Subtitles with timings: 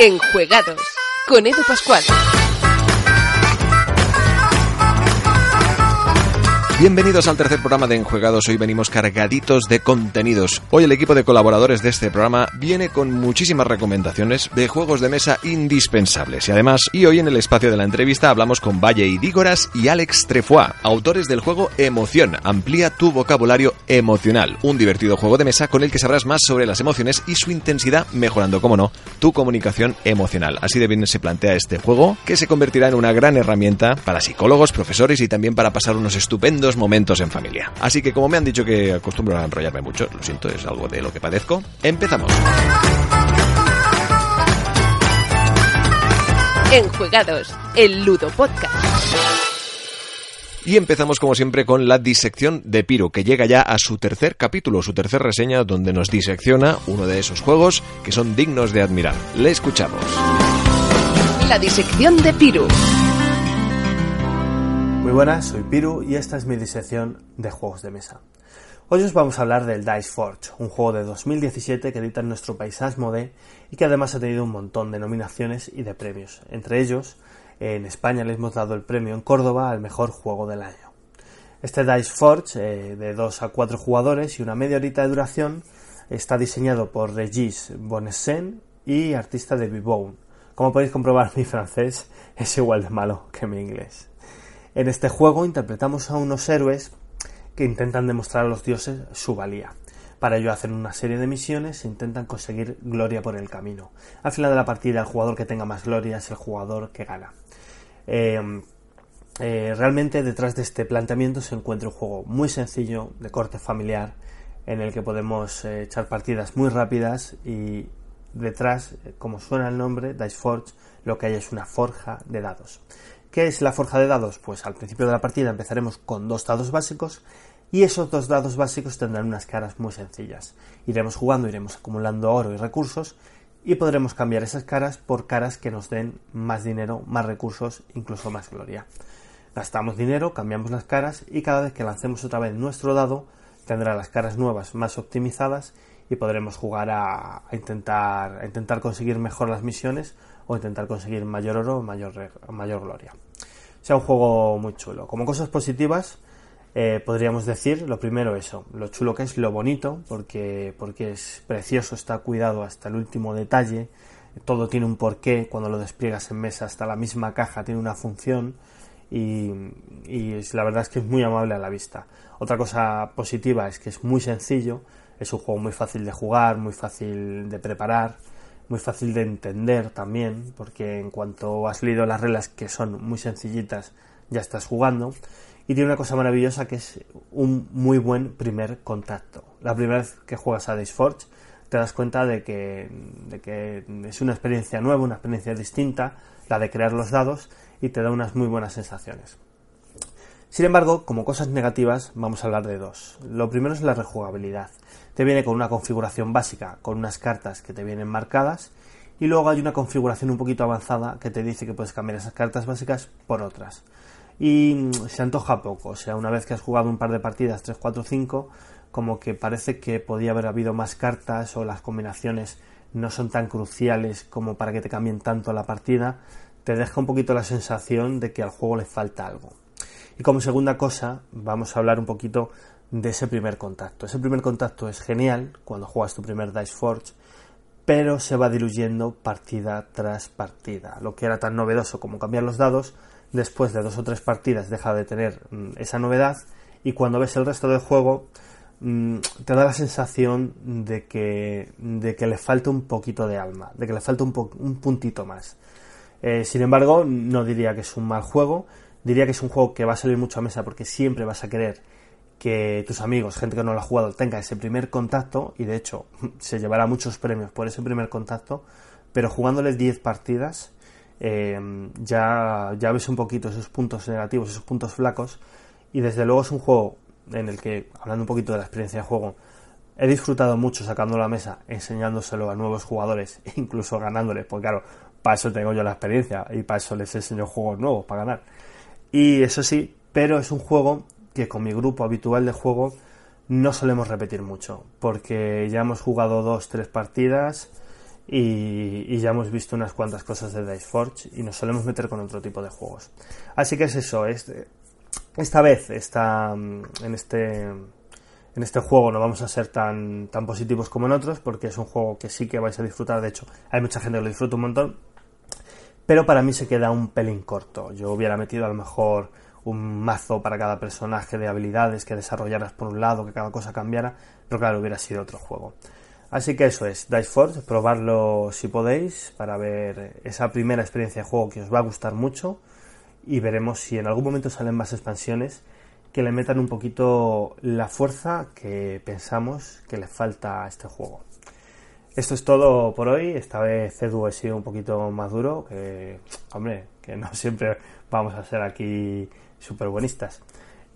[0.00, 0.80] Enjuegados
[1.26, 2.04] con Edu Pascual.
[6.80, 8.44] Bienvenidos al tercer programa de Enjuegados.
[8.48, 10.62] Hoy venimos cargaditos de contenidos.
[10.70, 15.08] Hoy el equipo de colaboradores de este programa viene con muchísimas recomendaciones de juegos de
[15.08, 16.46] mesa indispensables.
[16.46, 19.18] Y además, y hoy en el espacio de la entrevista hablamos con Valle y
[19.74, 22.36] y Alex Trefois, autores del juego Emoción.
[22.44, 24.56] Amplía tu vocabulario emocional.
[24.62, 27.50] Un divertido juego de mesa con el que sabrás más sobre las emociones y su
[27.50, 30.60] intensidad, mejorando, como no, tu comunicación emocional.
[30.62, 34.20] Así de bien se plantea este juego, que se convertirá en una gran herramienta para
[34.20, 37.72] psicólogos, profesores y también para pasar unos estupendos momentos en familia.
[37.80, 40.88] Así que como me han dicho que acostumbro a enrollarme mucho, lo siento, es algo
[40.88, 42.32] de lo que padezco, empezamos.
[46.72, 49.38] Enjuegados, el Ludo Podcast.
[50.68, 54.36] Y empezamos como siempre con la disección de Piro, que llega ya a su tercer
[54.36, 58.82] capítulo, su tercer reseña, donde nos disecciona uno de esos juegos que son dignos de
[58.82, 59.14] admirar.
[59.34, 60.02] Le escuchamos.
[61.48, 62.68] La disección de Piro.
[65.08, 68.20] Muy buenas, soy Piru y esta es mi disección de juegos de mesa.
[68.90, 72.28] Hoy os vamos a hablar del Dice Forge, un juego de 2017 que edita en
[72.28, 73.32] nuestro país Asmodee
[73.70, 76.42] y que además ha tenido un montón de nominaciones y de premios.
[76.50, 77.16] Entre ellos,
[77.58, 80.92] en España le hemos dado el premio en Córdoba al mejor juego del año.
[81.62, 85.62] Este Dice Forge, eh, de 2 a 4 jugadores y una media horita de duración,
[86.10, 90.16] está diseñado por Regis Bonessen y artista de Bibone.
[90.54, 94.10] Como podéis comprobar, mi francés es igual de malo que mi inglés.
[94.78, 96.92] En este juego interpretamos a unos héroes
[97.56, 99.72] que intentan demostrar a los dioses su valía.
[100.20, 103.90] Para ello hacen una serie de misiones e intentan conseguir gloria por el camino.
[104.22, 107.04] Al final de la partida el jugador que tenga más gloria es el jugador que
[107.04, 107.32] gana.
[108.06, 108.62] Eh,
[109.40, 114.14] eh, realmente detrás de este planteamiento se encuentra un juego muy sencillo, de corte familiar,
[114.64, 117.88] en el que podemos eh, echar partidas muy rápidas y
[118.32, 120.72] detrás, como suena el nombre, Dice Forge,
[121.04, 122.80] lo que hay es una forja de dados.
[123.30, 124.38] ¿Qué es la forja de dados?
[124.38, 127.22] Pues al principio de la partida empezaremos con dos dados básicos
[127.70, 130.54] y esos dos dados básicos tendrán unas caras muy sencillas.
[130.86, 133.16] Iremos jugando, iremos acumulando oro y recursos
[133.64, 138.30] y podremos cambiar esas caras por caras que nos den más dinero, más recursos, incluso
[138.30, 138.86] más gloria.
[139.54, 143.26] Gastamos dinero, cambiamos las caras y cada vez que lancemos otra vez nuestro dado
[143.66, 145.74] tendrá las caras nuevas más optimizadas
[146.08, 150.14] y podremos jugar a, intentar, a intentar conseguir mejor las misiones
[150.48, 153.14] o intentar conseguir mayor oro o mayor, mayor gloria.
[153.82, 155.06] Sea un juego muy chulo.
[155.06, 156.18] Como cosas positivas,
[156.74, 161.44] eh, podríamos decir lo primero eso, lo chulo que es, lo bonito, porque, porque es
[161.46, 163.88] precioso, está cuidado hasta el último detalle,
[164.44, 167.94] todo tiene un porqué, cuando lo despliegas en mesa hasta la misma caja tiene una
[167.94, 168.54] función
[169.10, 169.52] y,
[170.06, 172.06] y la verdad es que es muy amable a la vista.
[172.38, 174.80] Otra cosa positiva es que es muy sencillo,
[175.20, 178.16] es un juego muy fácil de jugar, muy fácil de preparar,
[178.68, 183.18] muy fácil de entender también, porque en cuanto has leído las reglas que son muy
[183.18, 183.92] sencillitas,
[184.30, 185.14] ya estás jugando.
[185.66, 187.00] Y tiene una cosa maravillosa que es
[187.30, 189.44] un muy buen primer contacto.
[189.60, 191.26] La primera vez que juegas a Dice Forge
[191.68, 192.88] te das cuenta de que,
[193.28, 196.16] de que es una experiencia nueva, una experiencia distinta,
[196.48, 197.50] la de crear los dados,
[197.82, 199.36] y te da unas muy buenas sensaciones.
[200.48, 203.18] Sin embargo, como cosas negativas, vamos a hablar de dos.
[203.28, 204.70] Lo primero es la rejugabilidad.
[205.18, 208.70] Te viene con una configuración básica, con unas cartas que te vienen marcadas,
[209.18, 212.34] y luego hay una configuración un poquito avanzada que te dice que puedes cambiar esas
[212.34, 213.82] cartas básicas por otras.
[214.38, 217.18] Y mm, se antoja poco, o sea, una vez que has jugado un par de
[217.18, 218.48] partidas, 3, 4, 5,
[218.92, 222.60] como que parece que podía haber habido más cartas o las combinaciones
[222.92, 226.20] no son tan cruciales como para que te cambien tanto la partida,
[226.62, 229.48] te deja un poquito la sensación de que al juego le falta algo.
[230.16, 232.50] Y como segunda cosa, vamos a hablar un poquito
[232.90, 234.06] de ese primer contacto.
[234.06, 237.12] Ese primer contacto es genial cuando juegas tu primer Dice Forge,
[237.84, 240.98] pero se va diluyendo partida tras partida.
[241.00, 242.94] Lo que era tan novedoso como cambiar los dados,
[243.32, 246.36] después de dos o tres partidas deja de tener mm, esa novedad
[246.82, 248.28] y cuando ves el resto del juego
[248.80, 250.54] mm, te da la sensación
[250.86, 254.32] de que, de que le falta un poquito de alma, de que le falta un,
[254.58, 255.56] un puntito más.
[256.20, 258.66] Eh, sin embargo, no diría que es un mal juego,
[259.04, 261.44] Diría que es un juego que va a salir mucho a mesa porque siempre vas
[261.44, 261.80] a querer
[262.38, 265.76] que tus amigos, gente que no lo ha jugado, tenga ese primer contacto y de
[265.76, 266.06] hecho
[266.38, 268.64] se llevará muchos premios por ese primer contacto,
[269.12, 270.72] pero jugándole 10 partidas
[271.20, 271.58] eh,
[272.00, 275.40] ya, ya ves un poquito esos puntos negativos, esos puntos flacos
[275.92, 276.96] y desde luego es un juego
[277.32, 279.36] en el que, hablando un poquito de la experiencia de juego,
[279.96, 284.82] he disfrutado mucho sacando la mesa, enseñándoselo a nuevos jugadores, incluso ganándoles, porque claro,
[285.22, 288.42] para eso tengo yo la experiencia y para eso les enseño juegos nuevos, para ganar.
[289.10, 291.04] Y eso sí, pero es un juego
[291.38, 292.94] que con mi grupo habitual de juego
[293.46, 297.70] no solemos repetir mucho, porque ya hemos jugado dos, tres partidas
[298.26, 302.18] y, ya hemos visto unas cuantas cosas de Dice Forge y nos solemos meter con
[302.18, 303.10] otro tipo de juegos.
[303.54, 307.62] Así que es eso, esta vez está en este
[308.56, 311.78] en este juego no vamos a ser tan, tan positivos como en otros, porque es
[311.78, 313.20] un juego que sí que vais a disfrutar.
[313.20, 314.96] De hecho, hay mucha gente que lo disfruta un montón,
[316.04, 317.92] pero para mí se queda un pelín corto.
[317.92, 319.30] Yo hubiera metido a lo mejor
[319.68, 323.72] un mazo para cada personaje de habilidades que desarrollaras por un lado, que cada cosa
[323.72, 324.14] cambiara,
[324.48, 325.74] pero claro, hubiera sido otro juego.
[326.30, 331.28] Así que eso es, Dice Force, probarlo si podéis para ver esa primera experiencia de
[331.28, 332.60] juego que os va a gustar mucho
[333.26, 335.62] y veremos si en algún momento salen más expansiones
[336.12, 341.20] que le metan un poquito la fuerza que pensamos que le falta a este juego.
[342.18, 343.30] Esto es todo por hoy.
[343.30, 346.18] Esta vez Edu ha sido un poquito más duro, que,
[346.52, 347.78] hombre, que no siempre
[348.10, 349.28] vamos a ser aquí
[349.60, 350.42] súper buenistas.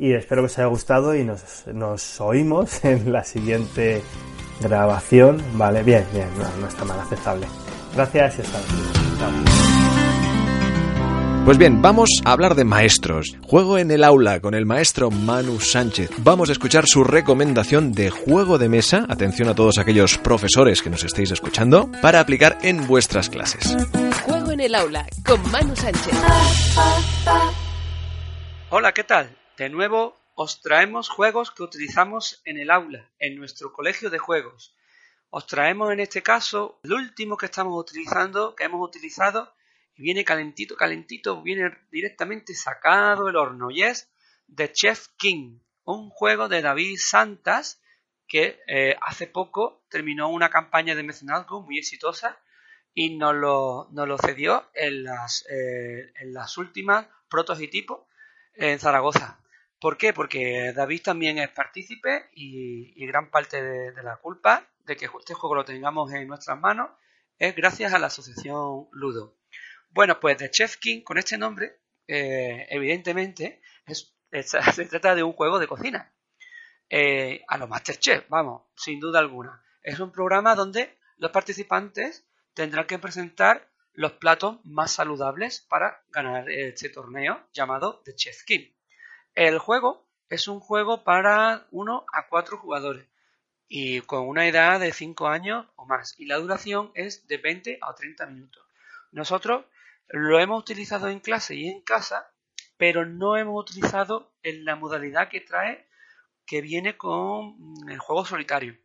[0.01, 4.03] Y espero que os haya gustado y nos, oímos en la siguiente
[4.61, 5.41] grabación.
[5.55, 6.27] Vale, bien, bien,
[6.61, 7.47] no está mal, aceptable.
[7.95, 9.72] Gracias y hasta luego.
[11.45, 13.37] Pues bien, vamos a hablar de maestros.
[13.43, 16.11] Juego en el aula con el maestro Manu Sánchez.
[16.19, 20.91] Vamos a escuchar su recomendación de juego de mesa, atención a todos aquellos profesores que
[20.91, 23.77] nos estéis escuchando, para aplicar en vuestras clases.
[24.25, 26.15] Juego en el aula con Manu Sánchez.
[28.71, 29.37] Hola, ¿qué tal?
[29.59, 34.77] De nuevo os traemos juegos que utilizamos en el aula, en nuestro colegio de juegos.
[35.31, 39.53] Os traemos en este caso el último que estamos utilizando, que hemos utilizado
[40.03, 44.11] viene calentito, calentito, viene directamente sacado del horno y es
[44.55, 47.81] The Chef King, un juego de David Santas
[48.27, 52.39] que eh, hace poco terminó una campaña de mecenazgo muy exitosa
[52.95, 58.01] y nos lo, lo cedió en las, eh, en las últimas prototipos
[58.55, 59.39] en Zaragoza.
[59.81, 60.13] ¿Por qué?
[60.13, 65.57] Porque David también es partícipe y, gran parte de, la culpa de que este juego
[65.57, 66.91] lo tengamos en nuestras manos
[67.39, 69.42] es gracias a la asociación Ludo.
[69.95, 73.61] Bueno, pues The Chef King, con este nombre, eh, evidentemente,
[74.33, 76.15] se trata de un juego de cocina.
[76.89, 79.63] Eh, a los Masterchef, vamos, sin duda alguna.
[79.83, 86.51] Es un programa donde los participantes tendrán que presentar los platos más saludables para ganar
[86.51, 88.71] este torneo llamado The Chef King.
[89.35, 93.07] El juego es un juego para 1 a 4 jugadores
[93.69, 97.79] y con una edad de 5 años o más y la duración es de 20
[97.83, 98.65] a 30 minutos.
[99.11, 99.67] Nosotros
[100.13, 102.31] lo hemos utilizado en clase y en casa,
[102.77, 105.89] pero no hemos utilizado en la modalidad que trae
[106.45, 107.57] que viene con
[107.89, 108.77] el juego solitario.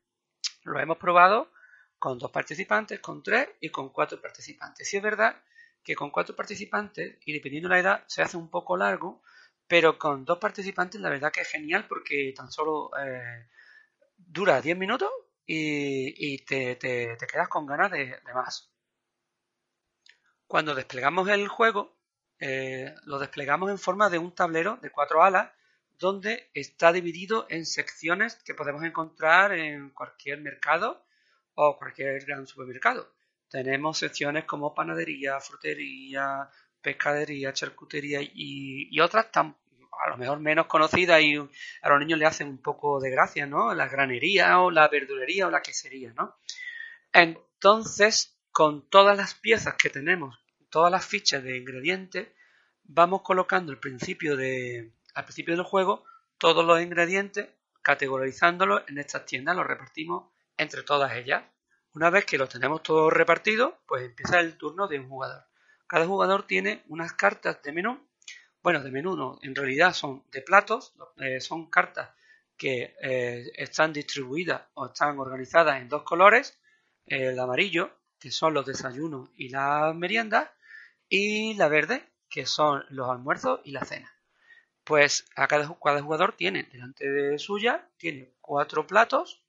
[0.64, 1.52] Lo hemos probado
[2.00, 4.88] con dos participantes, con tres y con cuatro participantes.
[4.88, 5.36] Si es verdad
[5.84, 9.22] que con cuatro participantes, y dependiendo de la edad, se hace un poco largo,
[9.68, 13.48] pero con dos participantes la verdad que es genial porque tan solo eh,
[14.16, 15.10] dura 10 minutos
[15.46, 18.72] y, te, quedas con ganas de más.
[20.48, 21.94] Cuando desplegamos el juego,
[22.40, 25.52] eh, lo desplegamos en forma de un tablero de cuatro alas
[26.00, 31.04] donde está dividido en secciones que podemos encontrar en cualquier mercado
[31.56, 33.12] o cualquier gran supermercado.
[33.50, 36.50] Tenemos secciones como panadería, frutería,
[36.82, 42.48] pescadería, charcutería y, otras a lo mejor menos conocidas y a los niños le hacen
[42.48, 43.74] un poco de gracia, ¿no?
[43.74, 46.36] La granería o la verdulería o la quesería, ¿no?
[47.12, 50.36] Entonces, con todas las piezas que tenemos,
[50.72, 52.30] todas las fichas de ingredientes,
[52.86, 54.92] vamos colocando al principio, del
[55.64, 56.04] juego
[56.40, 57.50] todos los ingredientes,
[57.84, 61.44] categorizándolos en estas tiendas, los repartimos entre todas ellas.
[61.94, 65.44] Una vez que los tenemos todos repartidos, pues empieza el turno de un jugador.
[65.86, 68.08] Cada jugador tiene unas cartas de menú.
[68.64, 72.10] Bueno, de menú no, en realidad son de platos, eh, son cartas
[72.58, 76.58] que eh, están distribuidas o están organizadas en dos colores,
[77.06, 80.50] el amarillo que son los desayunos y las meriendas,
[81.10, 84.12] y la verde, que son los almuerzos y la cena.
[84.84, 89.44] Pues cada, jugador tiene delante de suya, tiene cuatro platos,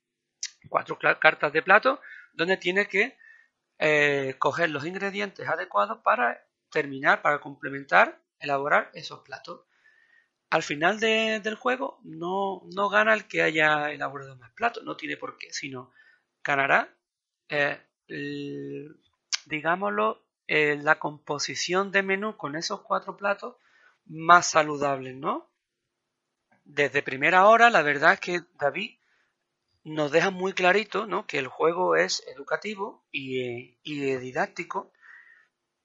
[0.67, 2.01] cuatro cartas de plato,
[2.33, 3.17] donde tiene que
[3.79, 9.61] eh, coger los ingredientes adecuados para terminar, para complementar, elaborar esos platos.
[10.49, 15.15] al final del juego no, no, gana el que haya elaborado más platos, no tiene
[15.15, 15.91] por qué, sino
[16.43, 16.89] ganará,
[17.49, 17.79] eh,
[19.45, 23.55] digámoslo, eh, la composición de menú con esos cuatro platos
[24.05, 25.49] más saludables, ¿no?
[26.65, 28.99] Desde primera hora, la verdad es que David
[29.83, 31.25] nos deja muy clarito ¿no?
[31.25, 34.91] que el juego es educativo y, y didáctico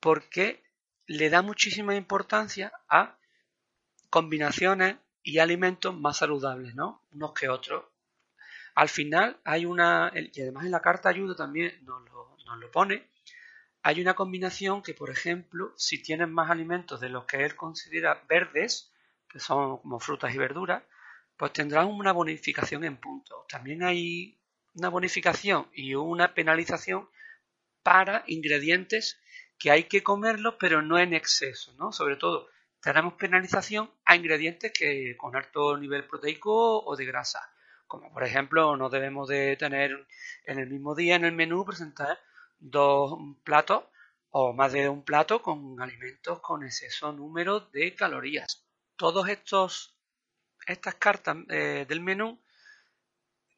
[0.00, 0.62] porque
[1.06, 3.18] le da muchísima importancia a
[4.10, 7.02] combinaciones y alimentos más saludables, ¿no?
[7.12, 7.84] Unos que otros.
[8.74, 13.08] Al final hay una, y además en la carta ayuda también nos lo, lo pone,
[13.82, 18.22] hay una combinación que, por ejemplo, si tienes más alimentos de los que él considera
[18.28, 18.92] verdes,
[19.28, 20.82] que son como frutas y verduras,
[21.36, 23.46] pues tendrás una bonificación en puntos.
[23.48, 24.38] También hay
[24.74, 27.08] una bonificación y una penalización
[27.82, 29.20] para ingredientes
[29.58, 31.92] que hay que comerlos, pero no en exceso, ¿no?
[31.92, 32.48] Sobre todo,
[32.80, 37.40] tenemos penalización a ingredientes que con alto nivel proteico o de grasa,
[38.00, 40.06] como por ejemplo, no debemos de tener
[40.46, 42.18] en el mismo día en el menú presentar
[42.58, 43.84] dos platos
[44.30, 48.66] o más de un plato con alimentos con exceso número de calorías.
[48.96, 49.94] Todos estos
[50.66, 52.40] estas cartas eh, del menú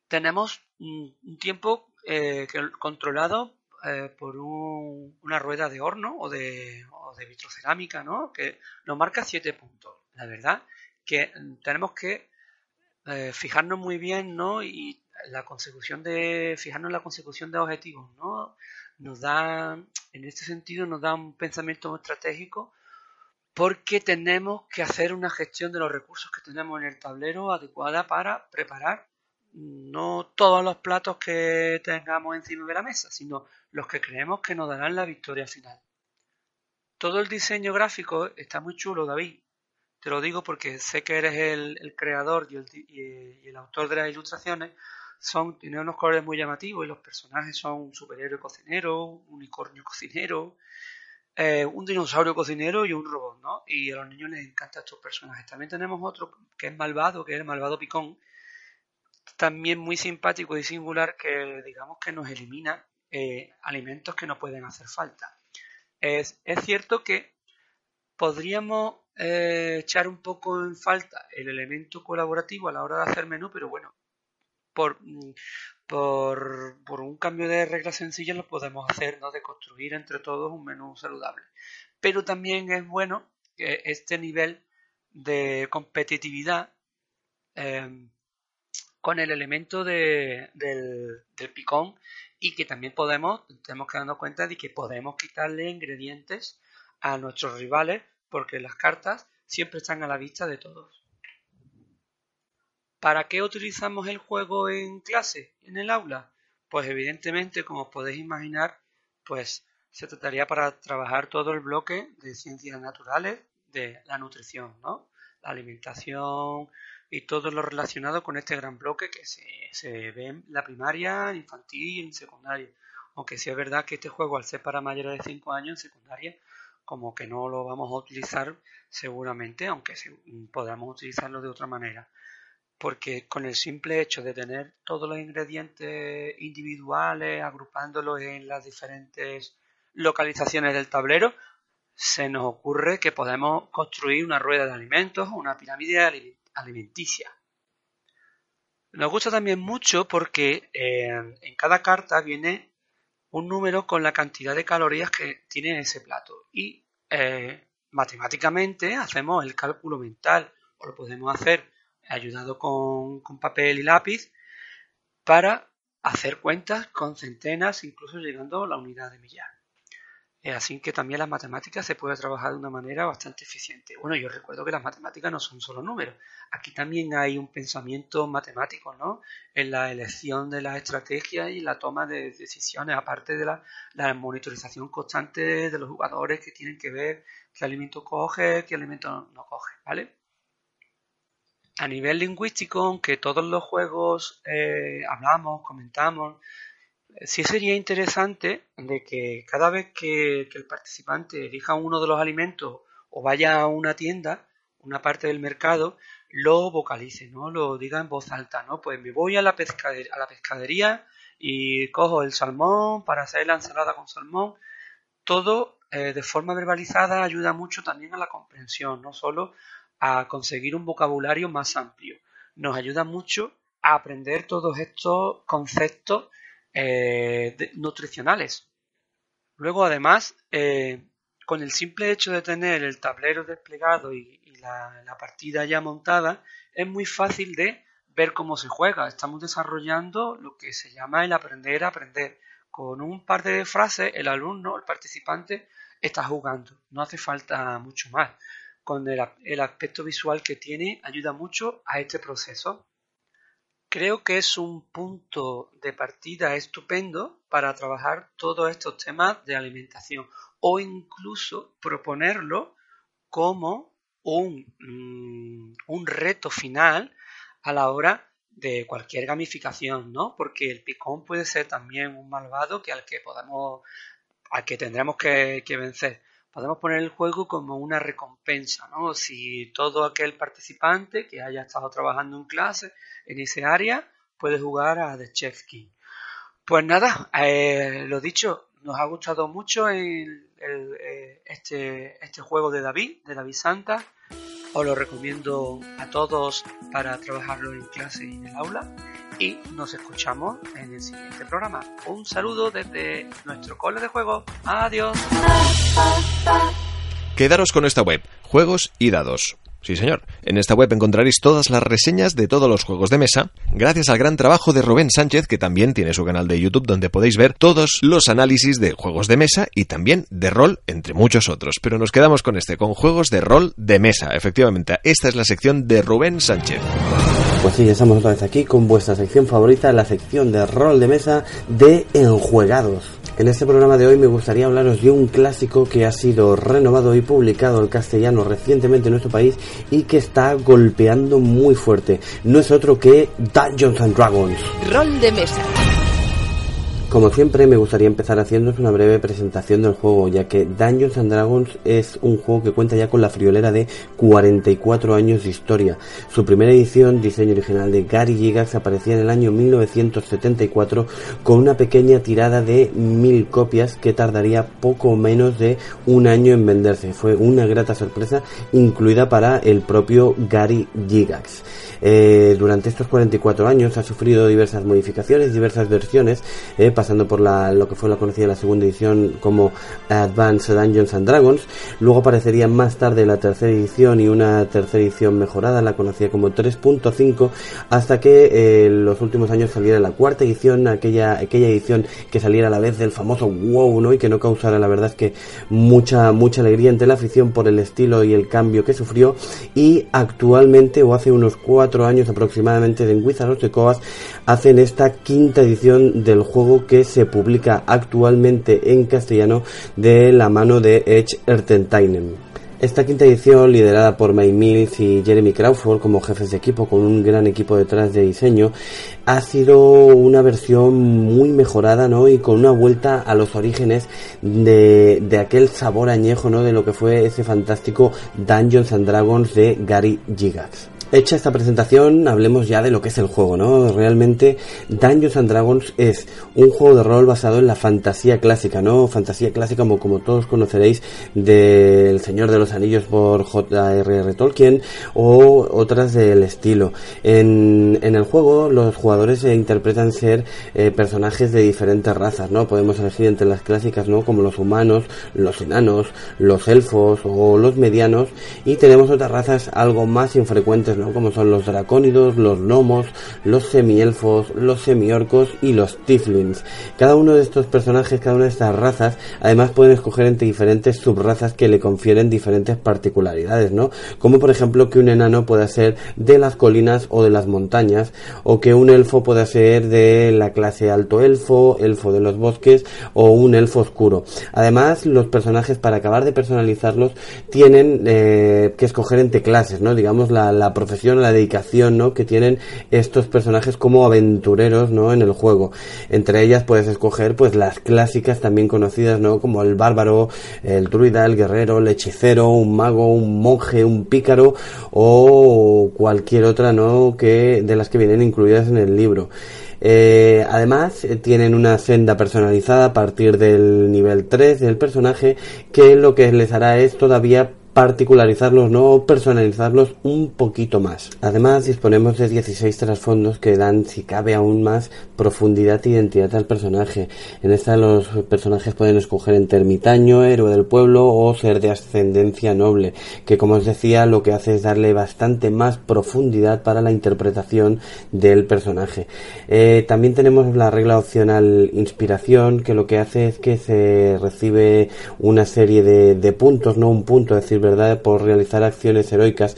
[0.08, 2.46] tenemos un tiempo eh,
[2.78, 6.84] controlado eh, por una rueda de horno o de,
[7.28, 8.32] vitrocerámica, ¿no?
[8.32, 9.92] Que nos marca 7 puntos.
[10.14, 10.62] La verdad
[11.04, 12.28] que tenemos que
[13.32, 14.62] fijarnos muy bien, ¿no?
[14.62, 18.56] Y la consecución de, fijarnos en la consecución de objetivos, ¿no?
[18.98, 19.75] Nos da,
[20.12, 22.72] en este sentido, nos da un pensamiento estratégico
[23.54, 28.06] porque tenemos que hacer una gestión de los recursos que tenemos en el tablero adecuada
[28.06, 29.08] para preparar
[29.54, 34.54] no todos los platos que tengamos encima de la mesa, sino los que creemos que
[34.54, 35.80] nos darán la victoria final.
[36.98, 39.40] Todo el diseño gráfico está muy chulo, David.
[40.06, 42.54] Te lo digo porque sé que eres el, creador y
[43.48, 44.70] el, autor de las ilustraciones.
[45.18, 49.82] Son, tienen unos colores muy llamativos y los personajes son un superhéroe cocinero, un unicornio
[49.82, 50.58] cocinero,
[51.34, 53.64] eh, un dinosaurio cocinero y un robot, ¿no?
[53.66, 55.44] Y a los niños les encantan estos personajes.
[55.44, 58.16] También tenemos otro que es malvado, que es el malvado picón,
[59.36, 64.64] también muy simpático y singular que digamos que nos elimina eh, alimentos que no pueden
[64.66, 65.36] hacer falta.
[66.00, 67.34] Es, cierto que
[68.16, 73.26] podríamos eh, echar un poco en falta el elemento colaborativo a la hora de hacer
[73.26, 73.94] menú, pero bueno,
[74.75, 75.35] por, mm,
[75.87, 79.30] por, por, un cambio de reglas sencillas lo podemos hacer, ¿no?
[79.32, 81.42] De construir entre todos un menú saludable.
[82.00, 84.62] Pero también es bueno que este nivel
[85.11, 86.75] de competitividad
[87.54, 88.11] em,
[89.00, 91.94] con el elemento de, del, del, picón
[92.38, 96.61] y que también podemos, tenemos que darnos cuenta de que podemos quitarle ingredientes
[97.00, 101.04] a nuestros rivales porque las cartas siempre están a la vista de todos.
[103.00, 106.30] ¿Para qué utilizamos el juego en clase, en el aula?
[106.68, 108.80] Pues evidentemente, como podéis imaginar,
[109.25, 113.40] pues se trataría para trabajar todo el bloque de ciencias naturales
[113.73, 115.09] de la nutrición, ¿no?
[115.42, 116.68] La alimentación
[117.11, 121.83] y todo lo relacionado con este gran bloque que se, ve en la primaria, infantil
[121.83, 122.68] y en secundaria.
[123.14, 125.90] Aunque sí es verdad que este juego, al ser para mayores de 5 años en
[125.90, 126.37] secundaria,
[126.86, 128.56] como que no lo vamos a utilizar
[128.88, 129.92] seguramente, aunque
[130.50, 132.08] podamos utilizarlo de otra manera
[132.78, 139.56] porque con el simple hecho de tener todos los ingredientes individuales, agrupándolos en las diferentes
[139.94, 141.34] localizaciones del tablero,
[141.94, 147.30] se nos ocurre que podemos construir una rueda de alimentos o una pirámide alimenticia.
[148.92, 151.08] Nos gusta también mucho porque eh,
[151.40, 152.70] en cada carta viene
[153.30, 159.45] un número con la cantidad de calorías que tiene ese plato y eh, matemáticamente hacemos
[159.45, 161.71] el cálculo mental o lo podemos hacer
[162.09, 164.33] ayudado con, papel y lápiz
[165.25, 165.71] para
[166.02, 169.55] hacer cuentas con centenas, incluso llegando a la unidad de millar.
[170.54, 173.96] Así que también las matemáticas se puede trabajar de una manera bastante eficiente.
[173.96, 176.14] Bueno, yo recuerdo que las matemáticas no son solo números.
[176.52, 179.22] Aquí también hay un pensamiento matemático, ¿no?
[179.54, 183.62] En la elección de las estrategias y la toma de decisiones, aparte de la,
[183.94, 189.28] la monitorización constante de los jugadores que tienen que ver qué alimento coge, qué alimento
[189.34, 190.16] no coge, ¿vale?
[191.78, 196.36] a nivel lingüístico, aunque todos los juegos eh, hablamos, comentamos,
[197.25, 202.80] sí sería interesante de que cada vez que, el participante elija uno de los alimentos
[203.11, 204.46] o vaya a una tienda,
[204.80, 205.96] una parte del mercado,
[206.30, 207.50] lo vocalice, ¿no?
[207.50, 208.80] Lo diga en voz alta, ¿no?
[208.80, 211.06] Pues me voy a la, pescadería, a la pescadería
[211.38, 214.54] y cojo el salmón para hacer la ensalada con salmón.
[215.25, 219.54] Todo eh, de forma verbalizada ayuda mucho también a la comprensión, no solo
[219.99, 222.16] a conseguir un vocabulario más amplio.
[222.54, 226.28] Nos ayuda mucho a aprender todos estos conceptos
[226.78, 228.68] eh, nutricionales.
[229.56, 231.09] Luego, además, eh,
[231.47, 236.42] con el simple hecho de tener el tablero desplegado y, la, partida ya montada,
[236.75, 239.09] es muy fácil de ver cómo se juega.
[239.09, 242.40] Estamos desarrollando lo que se llama el aprender a aprender.
[242.71, 245.68] Con un par de frases, el alumno, el participante,
[246.02, 246.73] está jugando.
[246.90, 248.33] No hace falta mucho más.
[248.85, 252.87] Con el aspecto visual que tiene, ayuda mucho a este proceso.
[253.96, 260.28] Creo que es un punto de partida estupendo para trabajar todos estos temas de alimentación
[260.60, 262.76] o incluso proponerlo
[263.30, 267.10] como un, mm, un reto final
[267.62, 270.34] a la hora de cualquier gamificación, ¿no?
[270.36, 273.80] Porque el picón puede ser también un malvado que al que podemos,
[274.50, 276.20] al que tendremos que, que vencer
[276.56, 279.12] podemos poner el juego como una recompensa, ¿no?
[279.12, 282.94] Si todo aquel participante que haya estado trabajando en clase
[283.26, 285.88] en ese área puede jugar a The Chef King.
[286.64, 292.80] Pues nada, eh, lo dicho, nos ha gustado mucho el, eh, este, este juego de
[292.80, 294.02] David, de David Santa.
[294.72, 298.90] Os lo recomiendo a todos para trabajarlo en clase y en el aula.
[299.38, 301.80] Y nos escuchamos en el siguiente programa.
[302.06, 304.44] Un saludo desde nuestro cole de juego.
[304.64, 305.16] Adiós.
[307.36, 309.56] Quedaros con esta web, Juegos y Dados.
[309.86, 310.22] Sí, señor.
[310.42, 314.18] En esta web encontraréis todas las reseñas de todos los juegos de mesa, gracias al
[314.18, 317.52] gran trabajo de Rubén Sánchez, que también tiene su canal de YouTube donde podéis ver
[317.52, 321.76] todos los análisis de juegos de mesa y también de rol, entre muchos otros.
[321.80, 324.34] Pero nos quedamos con este, con juegos de rol de mesa.
[324.34, 326.80] Efectivamente, esta es la sección de Rubén Sánchez.
[327.62, 331.08] Pues sí, estamos otra vez aquí con vuestra sección favorita, la sección de rol de
[331.08, 333.04] mesa de Enjuegados.
[333.38, 337.14] En este programa de hoy me gustaría hablaros de un clásico que ha sido renovado
[337.14, 339.56] y publicado al castellano recientemente en nuestro país
[339.90, 342.20] y que está golpeando muy fuerte.
[342.44, 344.58] No es otro que Dungeons and Dragons.
[344.90, 345.62] Rol de mesa.
[347.08, 351.30] Como siempre me gustaría empezar haciéndoos una breve presentación del juego, ya que Dungeons and
[351.30, 355.99] Dragons es un juego que cuenta ya con la friolera de 44 años de historia.
[356.28, 361.06] Su primera edición, diseño original de Gary Gigax, aparecía en el año 1974
[361.45, 366.66] con una pequeña tirada de mil copias que tardaría poco menos de un año en
[366.66, 367.12] venderse.
[367.12, 368.42] Fue una grata sorpresa,
[368.73, 371.62] incluida para el propio Gary Gigax.
[372.02, 376.42] Eh, durante estos 44 años ha sufrido diversas modificaciones, diversas versiones,
[376.76, 379.71] eh, pasando por la, lo que fue la conocida la segunda edición como
[380.09, 381.61] Advanced Dungeons Dragons.
[382.00, 386.50] Luego aparecería más tarde la tercera edición y una tercera edición mejorada, la conocida como
[386.50, 387.50] 3.5,
[387.91, 392.41] hasta que eh, en los últimos años saliera la cuarta edición, aquella, aquella edición que
[392.41, 394.13] saliera a la vez del famoso WoW, ¿no?
[394.13, 395.35] Y que no causara, la verdad es que
[395.71, 399.37] mucha, mucha alegría entre la afición por el estilo y el cambio que sufrió.
[399.75, 404.02] Y actualmente, o hace unos cuatro años aproximadamente en Wizards of the Coast
[404.47, 409.62] hacen esta quinta edición del juego que se publica actualmente en castellano
[409.96, 412.46] de la mano de Edge Ertentainen.
[412.78, 417.00] Esta quinta edición, liderada por May Mills y Jeremy Crawford como jefes de equipo, con
[417.00, 418.70] un gran equipo detrás de diseño,
[419.25, 422.28] ha sido una versión muy mejorada, ¿no?
[422.28, 424.08] Y con una vuelta a los orígenes
[424.42, 426.62] de, aquel sabor añejo, ¿no?
[426.62, 430.96] De lo que fue ese fantástico Dungeons and Dragons de Gary Gigax.
[431.12, 433.92] Hecha esta presentación, hablemos ya de lo que es el juego, ¿no?
[433.92, 434.56] Realmente
[434.88, 439.06] Dungeons and Dragons es un juego de rol basado en la fantasía clásica, ¿no?
[439.06, 444.34] Fantasía clásica como, como todos conoceréis del Señor de los Anillos por J.R.R.
[444.34, 444.82] Tolkien
[445.14, 446.92] o otras del estilo.
[447.23, 452.66] En, en el juego los jugadores se interpretan ser eh, personajes de diferentes razas, ¿no?
[452.66, 454.25] Podemos elegir entre las clásicas, ¿no?
[454.25, 456.08] Como los humanos, los enanos,
[456.40, 458.28] los elfos o los medianos
[458.64, 463.06] y tenemos otras razas algo más infrecuentes como son los dracónidos, los gnomos,
[463.45, 466.65] los semielfos, los semiorcos y los tieflings.
[466.99, 470.97] Cada uno de estos personajes, cada una de estas razas, además pueden escoger entre diferentes
[470.97, 473.91] subrazas que le confieren diferentes particularidades, ¿no?
[474.19, 478.13] Como por ejemplo que un enano pueda ser de las colinas o de las montañas,
[478.45, 482.85] o que un elfo pueda ser de la clase alto elfo, elfo de los bosques
[483.15, 484.25] o un elfo oscuro.
[484.52, 487.13] Además, los personajes para acabar de personalizarlos
[487.50, 489.95] tienen eh, que escoger entre clases, ¿no?
[489.95, 492.14] Digamos la, la profesión, la dedicación, ¿no?
[492.14, 492.58] Que tienen
[492.92, 495.12] estos personajes como aventureros, ¿no?
[495.12, 495.72] En el juego.
[496.10, 499.40] Entre ellas puedes escoger, pues, las clásicas también conocidas, ¿no?
[499.40, 500.28] Como el bárbaro,
[500.62, 504.54] el druida, el guerrero, el hechicero, un mago, un monje, un pícaro
[504.92, 507.16] o cualquier otra, ¿no?
[507.16, 509.28] Que, de las que vienen incluidas en el libro.
[509.80, 515.36] Eh, además, eh, tienen una senda personalizada a partir del nivel 3 del personaje
[515.72, 519.04] que lo que les hará es todavía particularizarlos, ¿no?
[519.06, 521.10] Personalizarlos un poquito más.
[521.21, 526.44] Además, disponemos de 16 trasfondos que dan, si cabe aún más, profundidad e identidad al
[526.44, 527.08] personaje.
[527.42, 532.54] En esta los personajes pueden escoger entre ermitaño, héroe del pueblo o ser de ascendencia
[532.54, 536.90] noble, que como os decía, lo que hace es darle bastante más profundidad para la
[536.90, 537.80] interpretación
[538.12, 539.06] del personaje.
[539.48, 544.90] Eh, también tenemos la regla opcional inspiración, que lo que hace es que se recibe
[545.18, 549.56] una serie de, de puntos, no un punto, a decir verdad, por realizar acciones heroicas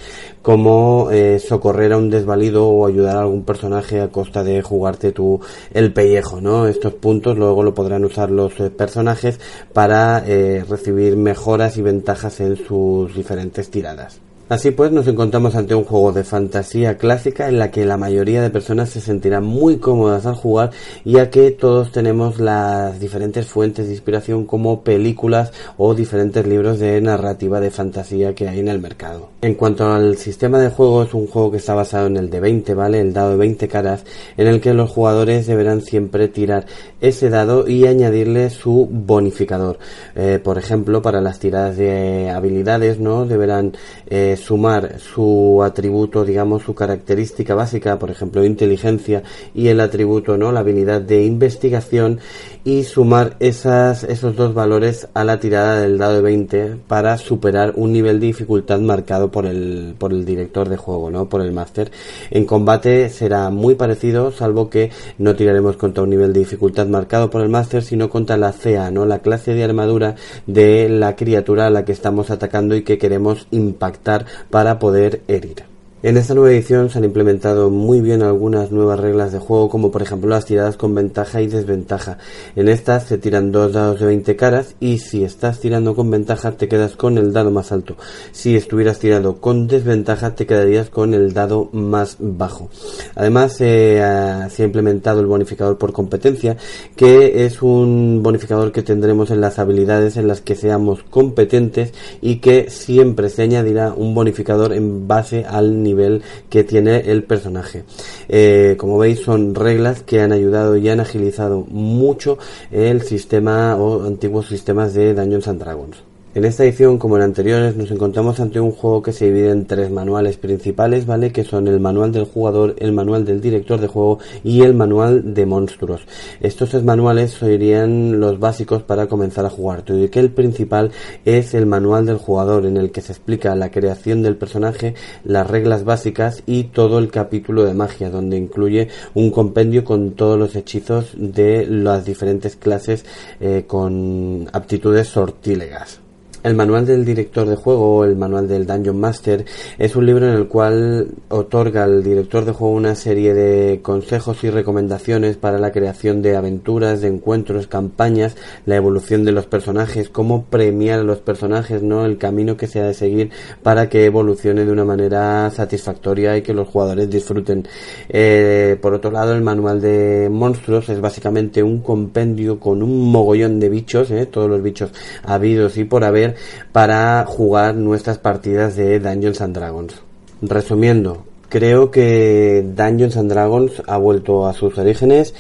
[0.49, 5.13] como eh, socorrer a un desvalido o ayudar a algún personaje a costa de jugarte
[5.13, 5.43] tú
[5.75, 6.67] el pellejo, ¿no?
[6.67, 9.39] Estos puntos luego lo podrán usar los eh, personajes
[9.75, 14.23] para eh, recibir mejoras y ventajas en sus diferentes tiradas.
[14.49, 18.41] Así pues, nos encontramos ante un juego de fantasía clásica en la que la mayoría
[18.41, 20.71] de personas se sentirán muy cómodas al jugar,
[21.05, 26.99] ya que todos tenemos las diferentes fuentes de inspiración como películas o diferentes libros de
[27.03, 29.29] narrativa de fantasía que hay en el mercado.
[29.43, 32.41] En cuanto al sistema de juego, es un juego que está basado en el de
[32.41, 33.01] 20, ¿vale?
[33.01, 34.05] El dado de 20 caras,
[34.39, 36.65] en el que los jugadores deberán siempre tirar
[37.03, 39.79] ese dado y añadirle su bonificador.
[40.17, 43.27] Eh, por ejemplo, para las tiradas de habilidades, ¿no?
[43.27, 43.73] Deberán
[44.07, 49.23] eh, sumar su atributo, digamos, su característica básica, por ejemplo, inteligencia
[49.55, 50.53] y el atributo, ¿no?
[50.53, 52.21] La habilidad de investigación
[52.65, 57.73] y sumar esas, esos dos valores a la tirada del dado de 20 para superar
[57.77, 61.29] un nivel de dificultad marcado por el, por el director de juego, ¿no?
[61.29, 61.91] Por el máster.
[62.31, 67.31] En combate será muy parecido, salvo que no tiraremos contra un nivel de dificultad marcado
[67.31, 69.07] por el máster, sino contra la CA, ¿no?
[69.07, 70.15] La clase de armadura
[70.47, 75.68] de la criatura a la que estamos atacando y que queremos impactar para poder herir.
[76.01, 79.91] En esta nueva edición se han implementado muy bien algunas nuevas reglas de juego, como
[79.91, 82.19] por ejemplo las tiradas con ventaja y desventaja.
[82.55, 86.53] En estas se tiran dos dados de 20 caras y si estás tirando con ventaja
[86.53, 87.97] te quedas con el dado más alto.
[88.31, 92.71] Si estuvieras tirando con desventaja te quedarías con el dado más bajo.
[93.17, 96.57] Además se ha implementado el bonificador por competencia,
[96.95, 102.37] que es un bonificador que tendremos en las habilidades en las que seamos competentes y
[102.37, 107.85] que siempre se añadirá un bonificador en base al nivel nivel que tiene el personaje.
[108.29, 112.39] Eh, como veis son reglas que han ayudado y han agilizado mucho
[112.71, 116.08] el sistema o antiguos sistemas de Dungeons and Dragons.
[116.39, 119.67] En esta edición, como en anteriores, nos encontramos ante un juego que se divide en
[119.67, 121.33] tres manuales principales, ¿vale?
[121.33, 125.35] Que son el manual del jugador, el manual del director de juego y el manual
[125.35, 126.03] de monstruos.
[126.41, 130.93] Estos tres manuales serían los básicos para comenzar a jugar, y que el principal
[131.25, 135.51] es el manual del jugador, en el que se explica la creación del personaje, las
[135.51, 140.55] reglas básicas y todo el capítulo de magia, donde incluye un compendio con todos los
[140.55, 143.05] hechizos de las diferentes clases
[143.41, 145.99] eh, con aptitudes sortílegas.
[146.45, 149.45] El manual del director de juego el manual del Dungeon Master
[149.77, 154.45] es un libro en el cual otorga al director de juego una serie de consejos
[154.45, 160.11] y recomendaciones para la creación de aventuras, de encuentros, campañas, la evolución de los personajes,
[160.11, 162.07] cómo premiar a los personajes, ¿no?
[162.07, 163.31] El camino que se ha de seguir
[163.65, 167.67] para que evolucione de una manera satisfactoria y que los jugadores disfruten.
[168.09, 173.59] Eh, por otro lado, el manual de monstruos es básicamente un compendio con un mogollón
[173.59, 174.27] de bichos, ¿eh?
[174.27, 174.93] todos los bichos
[175.25, 176.28] habidos y por haber
[176.73, 180.03] para jugar nuestras partidas de Dungeons and Dragons.
[180.41, 185.33] Resumiendo, Creo que Dungeons and Dragons ha vuelto a sus orígenes.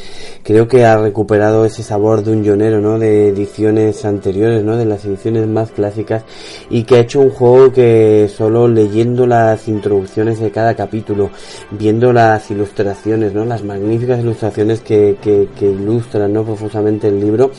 [0.42, 2.98] Creo que ha recuperado ese sabor de un lionero, ¿no?
[2.98, 4.78] De ediciones anteriores, ¿no?
[4.78, 6.24] De las ediciones más clásicas.
[6.70, 11.28] Y que ha hecho un juego que solo leyendo las introducciones de cada capítulo,
[11.72, 13.44] viendo las ilustraciones, ¿no?
[13.44, 16.42] Las magníficas ilustraciones que, que, que ilustran, ¿no?
[16.42, 17.50] Profusamente el libro,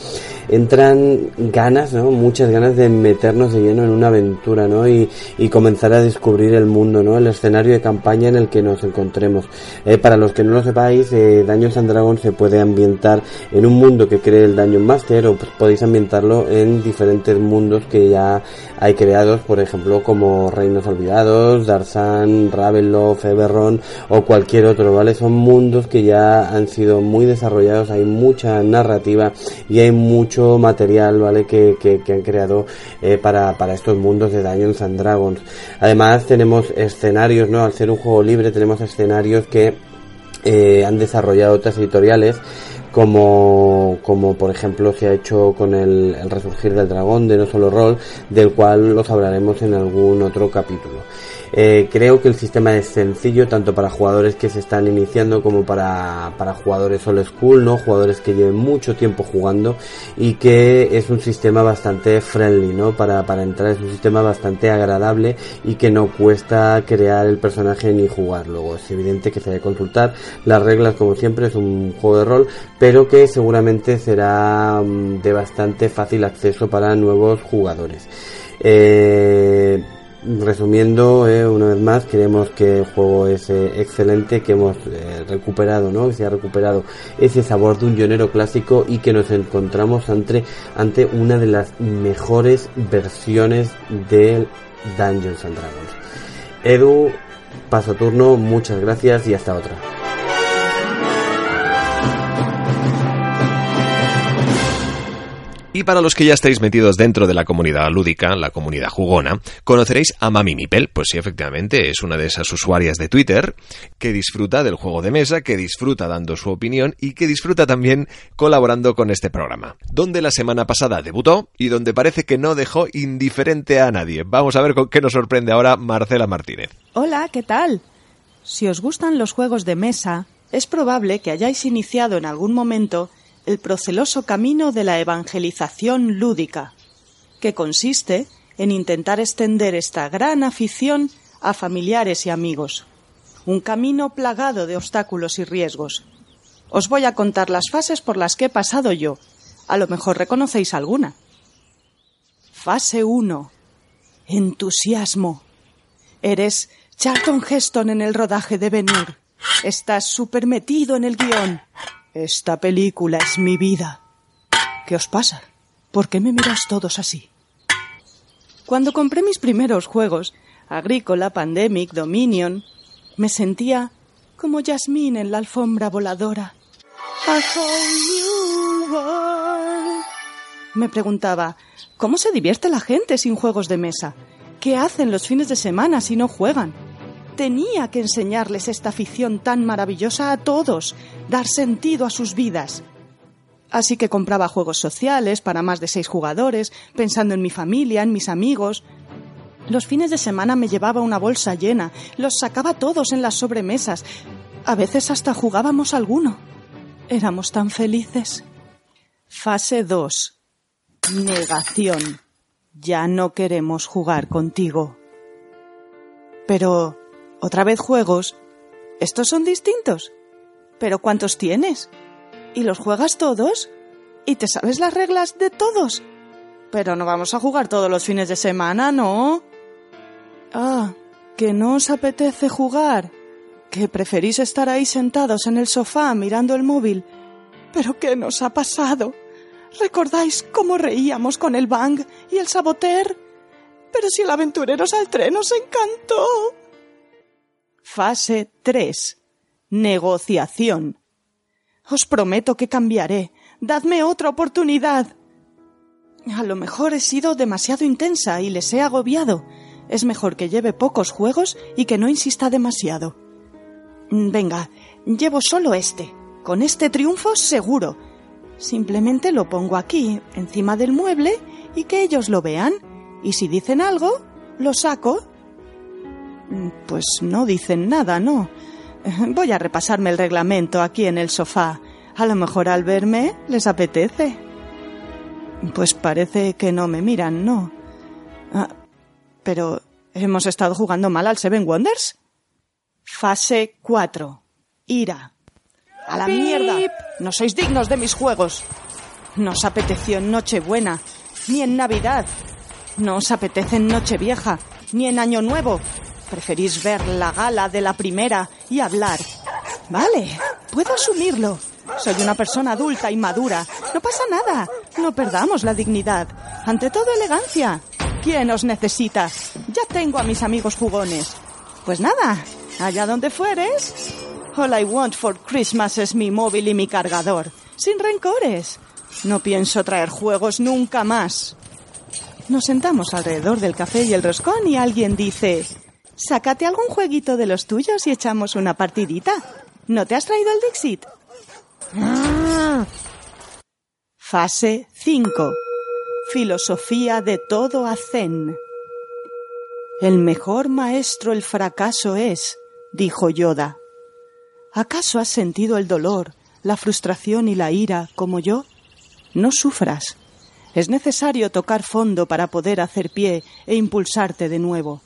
[0.50, 2.10] entran ganas, ¿no?
[2.10, 4.86] Muchas ganas de meternos de lleno en una aventura, ¿no?
[4.88, 5.08] Y,
[5.38, 7.16] y comenzar a descubrir el mundo, ¿no?
[7.16, 9.46] El escenario de campaña en el que nos encontremos.
[9.84, 13.64] Eh, para los que no lo sepáis, eh, Dungeons and Dragons se puede ambientar en
[13.64, 18.42] un mundo que cree el Dungeon Master o podéis ambientarlo en diferentes mundos que ya
[18.78, 25.14] hay creados, por ejemplo, como Reinos Olvidados, Darsan, Ravenloft, Eberron o cualquier otro, ¿vale?
[25.14, 29.32] Son mundos que ya han sido muy desarrollados, hay mucha narrativa
[29.68, 31.46] y hay mucho material, ¿vale?
[31.46, 32.66] Que, que, han creado
[33.02, 35.40] eh, para, para estos mundos de Dungeons and Dragons.
[35.80, 37.64] Además tenemos escenarios, ¿no?
[37.64, 39.74] Al ser un juego libre tenemos escenarios que
[40.44, 42.40] eh, han desarrollado otras editoriales
[42.92, 47.46] como, como por ejemplo se ha hecho con el, el resurgir del dragón de No
[47.46, 47.98] Solo Roll,
[48.28, 51.00] del cual los hablaremos en algún otro capítulo.
[51.52, 55.64] Eh, creo que el sistema es sencillo tanto para jugadores que se están iniciando como
[55.64, 57.76] para, para jugadores old school, ¿no?
[57.78, 59.76] Jugadores que lleven mucho tiempo jugando
[60.16, 62.96] y que es un sistema bastante friendly, ¿no?
[62.96, 67.92] Para, para entrar es un sistema bastante agradable y que no cuesta crear el personaje
[67.92, 68.46] ni jugar.
[68.46, 72.24] Luego es evidente que se debe consultar las reglas como siempre, es un juego de
[72.24, 72.46] rol,
[72.78, 78.06] pero que seguramente será mm, de bastante fácil acceso para nuevos jugadores.
[78.60, 79.82] Eh,
[80.22, 85.24] resumiendo eh, una vez más creemos que el juego es eh, excelente que hemos eh,
[85.26, 86.84] recuperado no que se ha recuperado
[87.18, 90.44] ese sabor de un llanero clásico y que nos encontramos ante
[90.76, 93.70] ante una de las mejores versiones
[94.10, 94.46] del
[94.98, 95.90] Dungeons and Dragons.
[96.64, 97.10] Edu
[97.70, 99.99] paso turno muchas gracias y hasta otra
[105.80, 109.40] Y para los que ya estáis metidos dentro de la comunidad lúdica, la comunidad jugona,
[109.64, 110.90] conoceréis a Mami Mipel.
[110.92, 113.54] Pues sí, efectivamente, es una de esas usuarias de Twitter
[113.96, 118.08] que disfruta del juego de mesa, que disfruta dando su opinión y que disfruta también
[118.36, 119.76] colaborando con este programa.
[119.90, 124.22] Donde la semana pasada debutó y donde parece que no dejó indiferente a nadie.
[124.26, 126.68] Vamos a ver con qué nos sorprende ahora Marcela Martínez.
[126.92, 127.80] Hola, ¿qué tal?
[128.42, 133.08] Si os gustan los juegos de mesa, es probable que hayáis iniciado en algún momento
[133.50, 136.72] el proceloso camino de la evangelización lúdica,
[137.40, 141.10] que consiste en intentar extender esta gran afición
[141.40, 142.86] a familiares y amigos.
[143.46, 146.04] Un camino plagado de obstáculos y riesgos.
[146.68, 149.18] Os voy a contar las fases por las que he pasado yo.
[149.66, 151.14] A lo mejor reconocéis alguna.
[152.52, 153.50] Fase 1.
[154.28, 155.42] Entusiasmo.
[156.22, 159.18] Eres Charlton Heston en el rodaje de Venir.
[159.64, 161.62] Estás súper metido en el guion.
[162.14, 164.00] Esta película es mi vida.
[164.86, 165.42] ¿Qué os pasa?
[165.92, 167.28] ¿Por qué me miras todos así?
[168.66, 170.34] Cuando compré mis primeros juegos,
[170.68, 172.64] Agrícola, Pandemic, Dominion,
[173.16, 173.92] me sentía
[174.36, 176.54] como Yasmín en la alfombra voladora.
[180.74, 181.56] Me preguntaba,
[181.96, 184.14] ¿cómo se divierte la gente sin juegos de mesa?
[184.58, 186.72] ¿Qué hacen los fines de semana si no juegan?
[187.36, 190.94] Tenía que enseñarles esta afición tan maravillosa a todos,
[191.30, 192.82] dar sentido a sus vidas.
[193.70, 198.12] Así que compraba juegos sociales para más de seis jugadores, pensando en mi familia, en
[198.12, 198.82] mis amigos.
[199.68, 204.04] Los fines de semana me llevaba una bolsa llena, los sacaba todos en las sobremesas.
[204.64, 206.36] A veces hasta jugábamos alguno.
[207.08, 208.44] Éramos tan felices.
[209.28, 210.40] Fase 2.
[211.14, 212.20] Negación.
[212.74, 214.96] Ya no queremos jugar contigo.
[216.48, 216.98] Pero,
[217.40, 218.36] ¿otra vez juegos?
[218.98, 220.12] ¿Estos son distintos?
[220.80, 221.90] ¿Pero cuántos tienes?
[222.54, 223.70] ¿Y los juegas todos?
[224.24, 226.02] ¿Y te sabes las reglas de todos?
[226.72, 229.42] Pero no vamos a jugar todos los fines de semana, ¿no?
[230.52, 230.94] Ah,
[231.36, 233.12] que no os apetece jugar,
[233.70, 237.04] que preferís estar ahí sentados en el sofá mirando el móvil.
[237.72, 239.12] ¿Pero qué nos ha pasado?
[239.78, 243.16] ¿Recordáis cómo reíamos con el Bang y el Saboter?
[243.92, 246.26] Pero si el Aventureros al nos encantó.
[247.82, 249.19] Fase 3.
[249.70, 250.98] Negociación.
[251.88, 253.32] Os prometo que cambiaré.
[253.60, 255.16] Dadme otra oportunidad.
[256.34, 259.44] A lo mejor he sido demasiado intensa y les he agobiado.
[259.88, 263.16] Es mejor que lleve pocos juegos y que no insista demasiado.
[264.10, 264.70] Venga,
[265.06, 266.12] llevo solo este.
[266.42, 267.96] Con este triunfo seguro.
[268.56, 271.38] Simplemente lo pongo aquí, encima del mueble,
[271.76, 272.72] y que ellos lo vean.
[273.22, 274.20] Y si dicen algo,
[274.58, 275.20] lo saco.
[276.86, 278.48] Pues no dicen nada, ¿no?
[279.28, 281.80] Voy a repasarme el reglamento aquí en el sofá.
[282.16, 284.36] A lo mejor al verme les apetece.
[285.74, 287.70] Pues parece que no me miran, ¿no?
[288.52, 288.68] Ah,
[289.42, 289.82] pero
[290.14, 292.18] ¿hemos estado jugando mal al Seven Wonders?
[293.04, 294.42] Fase 4.
[294.86, 295.34] Ira.
[296.06, 296.74] A la mierda.
[297.20, 298.64] No sois dignos de mis juegos.
[299.36, 301.00] No os apeteció en Nochebuena,
[301.48, 302.26] ni en Navidad.
[302.96, 304.58] No os apetece en Nochevieja,
[304.92, 305.80] ni en Año Nuevo.
[306.30, 309.18] Preferís ver la gala de la primera y hablar.
[309.88, 310.38] Vale,
[310.70, 311.58] puedo asumirlo.
[311.98, 313.66] Soy una persona adulta y madura.
[313.92, 314.68] No pasa nada.
[314.98, 316.28] No perdamos la dignidad.
[316.64, 317.80] Ante todo, elegancia.
[318.22, 319.30] ¿Quién os necesita?
[319.68, 321.32] Ya tengo a mis amigos jugones.
[321.84, 322.38] Pues nada,
[322.78, 324.12] allá donde fueres.
[324.56, 327.50] All I want for Christmas es mi móvil y mi cargador.
[327.76, 328.78] Sin rencores.
[329.24, 331.56] No pienso traer juegos nunca más.
[332.48, 335.64] Nos sentamos alrededor del café y el roscón y alguien dice,
[336.20, 339.32] sácate algún jueguito de los tuyos y echamos una partidita.
[339.86, 341.06] ¿No te has traído el Dixit?
[341.96, 342.86] Ah.
[344.18, 345.52] Fase 5.
[346.32, 348.56] Filosofía de todo a Zen.
[350.00, 352.56] El mejor maestro el fracaso es,
[352.92, 353.76] dijo Yoda.
[354.72, 358.64] ¿Acaso has sentido el dolor, la frustración y la ira como yo?
[359.34, 360.16] No sufras.
[360.74, 365.02] Es necesario tocar fondo para poder hacer pie e impulsarte de nuevo.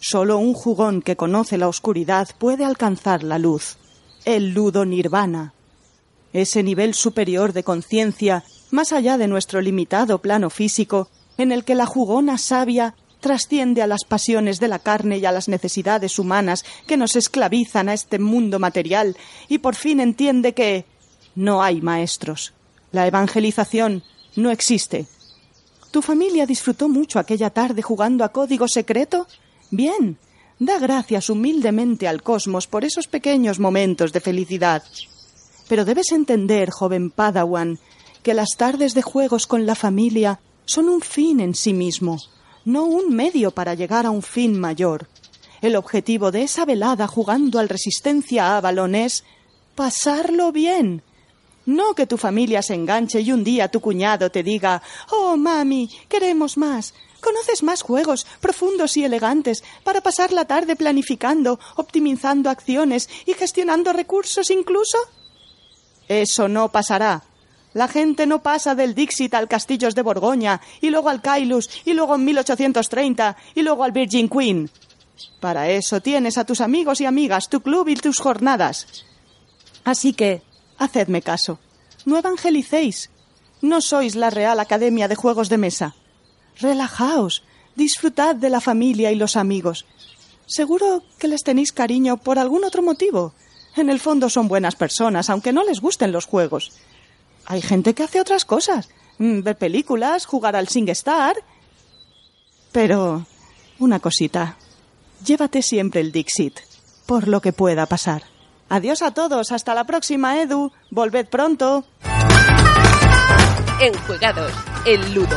[0.00, 3.76] Solo un jugón que conoce la oscuridad puede alcanzar la luz.
[4.24, 5.52] El ludo nirvana.
[6.32, 11.74] Ese nivel superior de conciencia, más allá de nuestro limitado plano físico, en el que
[11.74, 16.64] la jugona sabia trasciende a las pasiones de la carne y a las necesidades humanas
[16.86, 19.16] que nos esclavizan a este mundo material
[19.48, 20.84] y por fin entiende que
[21.34, 22.52] no hay maestros.
[22.92, 24.04] La evangelización
[24.36, 25.06] no existe.
[25.90, 29.26] ¿Tu familia disfrutó mucho aquella tarde jugando a código secreto?
[29.70, 30.18] Bien.
[30.58, 34.82] Da gracias humildemente al cosmos por esos pequeños momentos de felicidad.
[35.68, 37.78] Pero debes entender, joven Padawan,
[38.24, 42.18] que las tardes de juegos con la familia son un fin en sí mismo,
[42.64, 45.08] no un medio para llegar a un fin mayor.
[45.60, 49.24] El objetivo de esa velada jugando al Resistencia a Avalon es
[49.74, 51.02] pasarlo bien.
[51.66, 55.88] No que tu familia se enganche y un día tu cuñado te diga Oh, mami,
[56.08, 56.94] queremos más.
[57.20, 63.92] ¿Conoces más juegos profundos y elegantes para pasar la tarde planificando, optimizando acciones y gestionando
[63.92, 64.98] recursos incluso?
[66.08, 67.24] Eso no pasará.
[67.74, 71.92] La gente no pasa del Dixit al Castillos de Borgoña, y luego al Kailus, y
[71.92, 74.70] luego en 1830, y luego al Virgin Queen.
[75.40, 79.04] Para eso tienes a tus amigos y amigas, tu club y tus jornadas.
[79.84, 80.42] Así que,
[80.78, 81.58] hacedme caso.
[82.04, 83.10] No evangelicéis.
[83.60, 85.94] No sois la Real Academia de Juegos de Mesa.
[86.60, 87.42] Relajaos.
[87.74, 89.86] Disfrutad de la familia y los amigos.
[90.46, 93.34] Seguro que les tenéis cariño por algún otro motivo.
[93.76, 96.72] En el fondo son buenas personas, aunque no les gusten los juegos.
[97.46, 98.88] Hay gente que hace otras cosas.
[99.18, 101.36] Mm, ver películas, jugar al SingStar.
[102.72, 103.26] Pero,
[103.78, 104.56] una cosita.
[105.24, 106.58] Llévate siempre el Dixit,
[107.06, 108.24] por lo que pueda pasar.
[108.68, 110.72] Adiós a todos, hasta la próxima, Edu.
[110.90, 111.84] Volved pronto.
[113.80, 114.52] Enjuegados,
[114.84, 115.36] el Ludo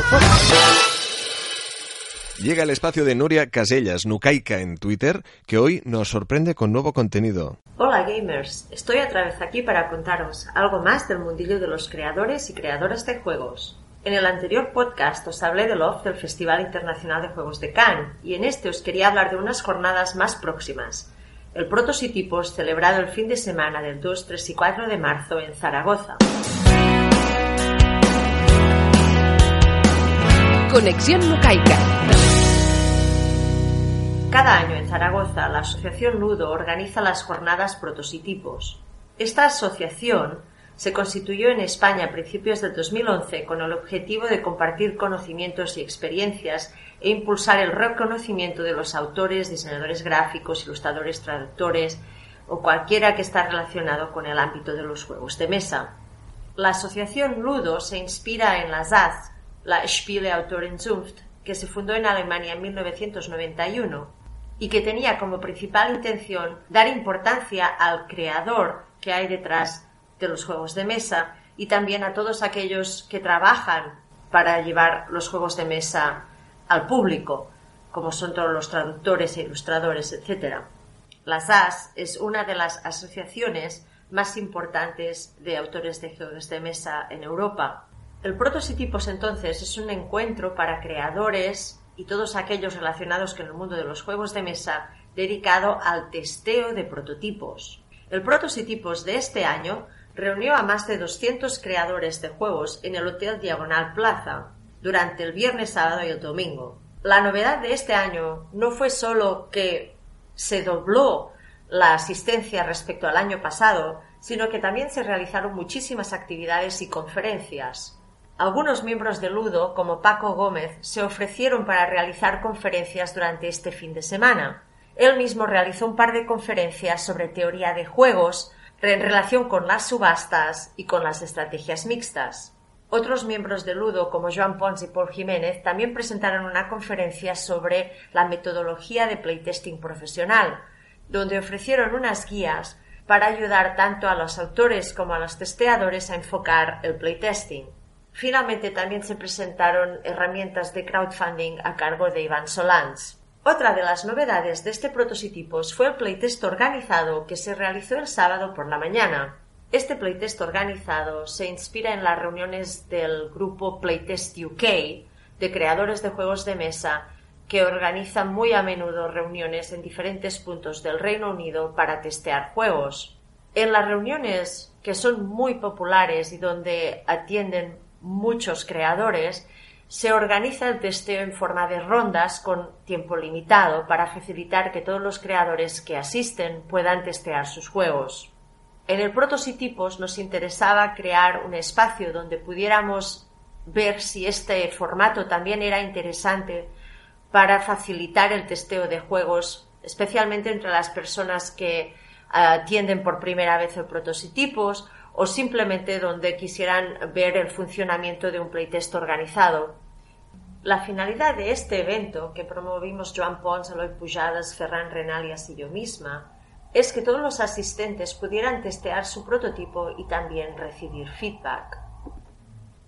[2.42, 6.92] Llega el espacio de Nuria Casellas, Nucaica en Twitter, que hoy nos sorprende con nuevo
[6.92, 7.58] contenido.
[7.76, 12.50] Hola gamers, estoy otra vez aquí para contaros algo más del mundillo de los creadores
[12.50, 13.78] y creadoras de juegos.
[14.04, 18.08] En el anterior podcast os hablé de Love del Festival Internacional de Juegos de Cannes
[18.24, 21.14] y en este os quería hablar de unas jornadas más próximas.
[21.54, 25.54] El Prototipos celebrado el fin de semana del 2, 3 y 4 de marzo en
[25.54, 26.16] Zaragoza.
[30.72, 32.31] Conexión Nucaica.
[34.32, 38.80] Cada año en Zaragoza la Asociación Nudo organiza las jornadas Prototipos.
[39.18, 40.38] Esta asociación
[40.74, 45.82] se constituyó en España a principios del 2011 con el objetivo de compartir conocimientos y
[45.82, 52.00] experiencias e impulsar el reconocimiento de los autores, diseñadores gráficos, ilustradores, traductores
[52.48, 55.98] o cualquiera que está relacionado con el ámbito de los juegos de mesa.
[56.56, 59.30] La asociación Ludo se inspira en la ZAZ,
[59.64, 64.21] la Spiele Autorenzunft, que se fundó en Alemania en 1991
[64.62, 69.88] y que tenía como principal intención dar importancia al creador que hay detrás
[70.20, 73.98] de los juegos de mesa y también a todos aquellos que trabajan
[74.30, 76.26] para llevar los juegos de mesa
[76.68, 77.50] al público,
[77.90, 80.60] como son todos los traductores e ilustradores, etc.
[81.24, 87.08] La SAS es una de las asociaciones más importantes de autores de juegos de mesa
[87.10, 87.88] en Europa.
[88.22, 93.76] El Prototipos entonces es un encuentro para creadores y todos aquellos relacionados con el mundo
[93.76, 97.82] de los juegos de mesa dedicado al testeo de prototipos.
[98.10, 103.06] El Prototipos de este año reunió a más de 200 creadores de juegos en el
[103.06, 104.48] Hotel Diagonal Plaza
[104.82, 106.78] durante el viernes, sábado y el domingo.
[107.02, 109.96] La novedad de este año no fue solo que
[110.34, 111.32] se dobló
[111.68, 117.98] la asistencia respecto al año pasado, sino que también se realizaron muchísimas actividades y conferencias.
[118.38, 123.94] Algunos miembros de Ludo, como Paco Gómez, se ofrecieron para realizar conferencias durante este fin
[123.94, 124.64] de semana.
[124.96, 129.86] Él mismo realizó un par de conferencias sobre teoría de juegos en relación con las
[129.86, 132.56] subastas y con las estrategias mixtas.
[132.88, 137.92] Otros miembros de Ludo, como Joan Pons y Paul Jiménez, también presentaron una conferencia sobre
[138.12, 140.60] la metodología de playtesting profesional,
[141.08, 146.16] donde ofrecieron unas guías para ayudar tanto a los autores como a los testeadores a
[146.16, 147.81] enfocar el playtesting.
[148.12, 153.18] Finalmente también se presentaron herramientas de crowdfunding a cargo de Iván Solans.
[153.44, 158.06] Otra de las novedades de este prototipos fue el playtest organizado que se realizó el
[158.06, 159.38] sábado por la mañana.
[159.72, 164.62] Este playtest organizado se inspira en las reuniones del grupo Playtest UK
[165.40, 167.08] de creadores de juegos de mesa
[167.48, 173.18] que organizan muy a menudo reuniones en diferentes puntos del Reino Unido para testear juegos.
[173.54, 179.48] En las reuniones que son muy populares y donde atienden muchos creadores,
[179.88, 185.00] se organiza el testeo en forma de rondas con tiempo limitado para facilitar que todos
[185.00, 188.32] los creadores que asisten puedan testear sus juegos.
[188.88, 193.28] En el Prototipos nos interesaba crear un espacio donde pudiéramos
[193.66, 196.68] ver si este formato también era interesante
[197.30, 201.94] para facilitar el testeo de juegos, especialmente entre las personas que
[202.30, 208.50] atienden por primera vez el prototipos o simplemente donde quisieran ver el funcionamiento de un
[208.50, 209.74] playtest organizado.
[210.62, 215.68] La finalidad de este evento, que promovimos Joan Pons, Eloy Pujadas, Ferran Renalias y yo
[215.68, 216.32] misma,
[216.72, 221.78] es que todos los asistentes pudieran testear su prototipo y también recibir feedback.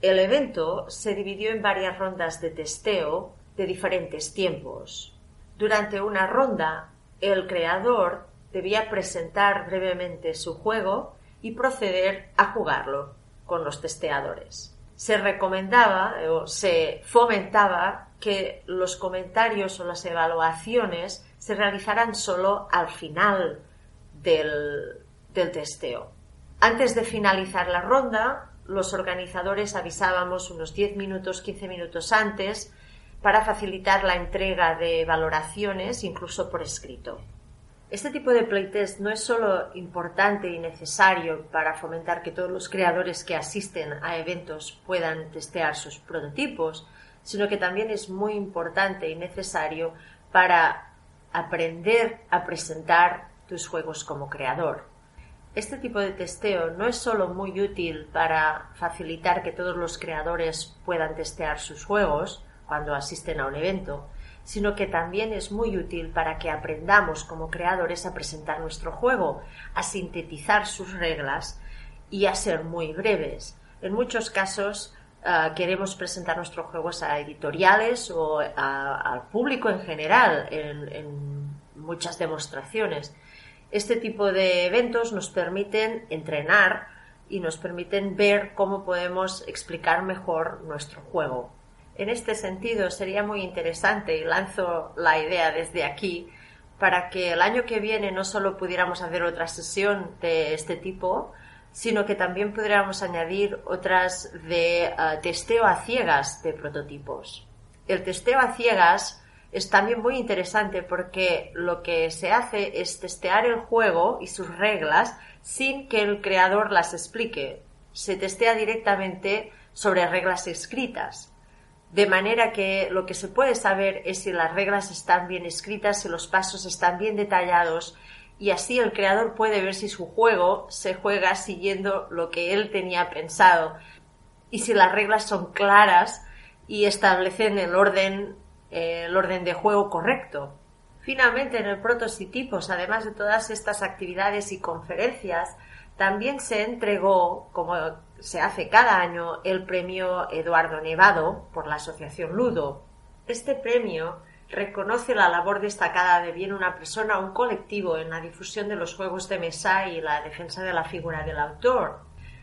[0.01, 5.18] El evento se dividió en varias rondas de testeo de diferentes tiempos.
[5.57, 11.14] Durante una ronda, el creador debía presentar brevemente su juego
[11.45, 13.13] y proceder a jugarlo
[13.45, 14.75] con los testeadores.
[14.97, 22.89] Se recomendaba o se fomentaba que los comentarios o las evaluaciones se realizaran solo al
[22.89, 23.61] final
[24.23, 26.13] del, del testeo.
[26.61, 32.73] Antes de finalizar la ronda, los organizadores avisábamos unos 10 minutos, 15 minutos antes
[33.21, 37.21] para facilitar la entrega de valoraciones incluso por escrito.
[37.95, 42.69] Este tipo de playtest no es solo importante y necesario para fomentar que todos los
[42.69, 46.89] creadores que asisten a eventos puedan testear sus prototipos,
[47.23, 49.93] sino que también es muy importante y necesario
[50.33, 50.91] para
[51.33, 54.89] aprender a presentar tus juegos como creador.
[55.55, 60.77] Este tipo de testeo no es solo muy útil para facilitar que todos los creadores
[60.85, 64.09] puedan testear sus juegos, cuando asisten a un evento,
[64.45, 69.43] sino que también es muy útil para que aprendamos como creadores a presentar nuestro juego,
[69.75, 71.61] a sintetizar sus reglas
[72.11, 73.59] y a ser muy breves.
[73.81, 80.47] En muchos casos ah, queremos presentar nuestros juegos a editoriales o al público en general
[80.51, 83.15] en, en muchas demostraciones.
[83.71, 86.89] Este tipo de eventos nos permiten entrenar
[87.29, 91.54] y nos permiten ver cómo podemos explicar mejor nuestro juego.
[91.97, 96.29] En este sentido, sería muy interesante, y lanzo la idea desde aquí,
[96.79, 101.33] para que el año que viene no solo pudiéramos hacer otra sesión de este tipo,
[101.71, 107.47] sino que también pudiéramos añadir otras de eh, testeo a ciegas de prototipos.
[107.87, 109.23] El testeo a ciegas
[109.53, 114.57] es también muy interesante porque lo que se hace es testear el juego y sus
[114.59, 117.63] reglas sin que el creador las explique.
[117.93, 121.34] Se testea directamente sobre reglas escritas
[121.95, 126.03] de manera que lo que se puede saber es si las reglas están bien escritas,
[126.03, 127.97] si los pasos están bien detallados
[128.37, 132.73] y así el creador puede ver si su juego se juega siguiendo lo que él
[132.73, 133.77] tenía pensado
[134.51, 136.27] y si las reglas son claras
[136.67, 138.35] y establecen el orden,
[138.73, 140.53] eh, el orden de juego correcto.
[140.99, 145.57] Finalmente, en el Prototipos, además de todas estas actividades y conferencias,
[145.97, 147.77] también se entregó, como
[148.21, 152.85] se hace cada año, el premio Eduardo Nevado por la Asociación Ludo.
[153.27, 158.21] Este premio reconoce la labor destacada de bien una persona o un colectivo en la
[158.21, 162.01] difusión de los juegos de mesa y la defensa de la figura del autor.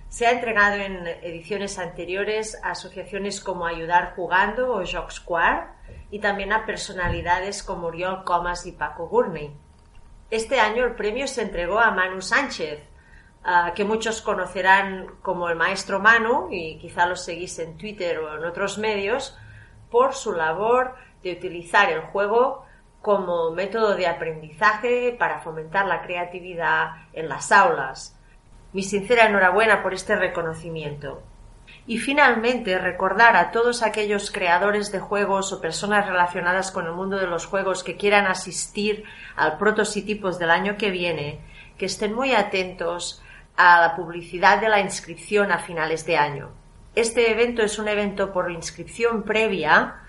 [0.09, 5.67] Se ha entregado en ediciones anteriores a asociaciones como Ayudar Jugando o Joc Square
[6.09, 9.55] y también a personalidades como Oriol Comas y Paco Gurney.
[10.29, 12.83] Este año el premio se entregó a Manu Sánchez,
[13.75, 18.45] que muchos conocerán como el maestro Manu, y quizá lo seguís en Twitter o en
[18.45, 19.37] otros medios,
[19.89, 22.65] por su labor de utilizar el juego
[23.01, 28.17] como método de aprendizaje para fomentar la creatividad en las aulas.
[28.73, 31.23] Mi sincera enhorabuena por este reconocimiento.
[31.87, 37.17] Y finalmente recordar a todos aquellos creadores de juegos o personas relacionadas con el mundo
[37.17, 39.03] de los juegos que quieran asistir
[39.35, 41.39] al Prototipos del año que viene,
[41.77, 43.20] que estén muy atentos
[43.55, 46.49] a la publicidad de la inscripción a finales de año.
[46.95, 50.01] Este evento es un evento por inscripción previa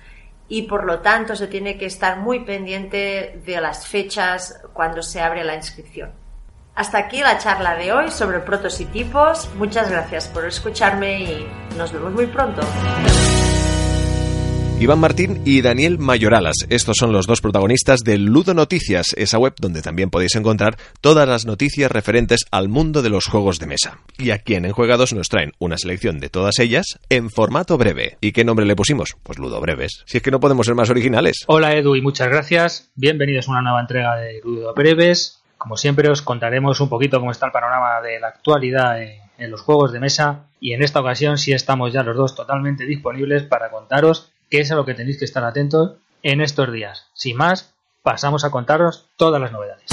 [0.49, 5.21] y por lo tanto se tiene que estar muy pendiente de las fechas cuando se
[5.21, 6.13] abre la inscripción.
[6.75, 9.51] Hasta aquí la charla de hoy sobre prototipos.
[9.57, 12.63] Muchas gracias por escucharme y nos vemos muy pronto.
[14.81, 16.57] Iván Martín y Daniel Mayoralas.
[16.69, 21.29] Estos son los dos protagonistas de Ludo Noticias, esa web donde también podéis encontrar todas
[21.29, 23.99] las noticias referentes al mundo de los juegos de mesa.
[24.19, 28.19] Y aquí en Enjuegados nos traen una selección de todas ellas en formato breve.
[28.21, 29.15] ¿Y qué nombre le pusimos?
[29.23, 30.03] Pues Ludo Breves.
[30.07, 31.45] Si es que no podemos ser más originales.
[31.47, 32.91] Hola Edu y muchas gracias.
[32.97, 35.43] Bienvenidos a una nueva entrega de Ludo Breves.
[35.59, 39.61] Como siempre os contaremos un poquito cómo está el panorama de la actualidad en los
[39.61, 43.71] juegos de mesa y en esta ocasión sí estamos ya los dos totalmente disponibles para
[43.71, 45.93] contaros que es a lo que tenéis que estar atentos
[46.23, 47.07] en estos días.
[47.15, 47.73] Sin más,
[48.03, 49.87] pasamos a contaros todas las novedades.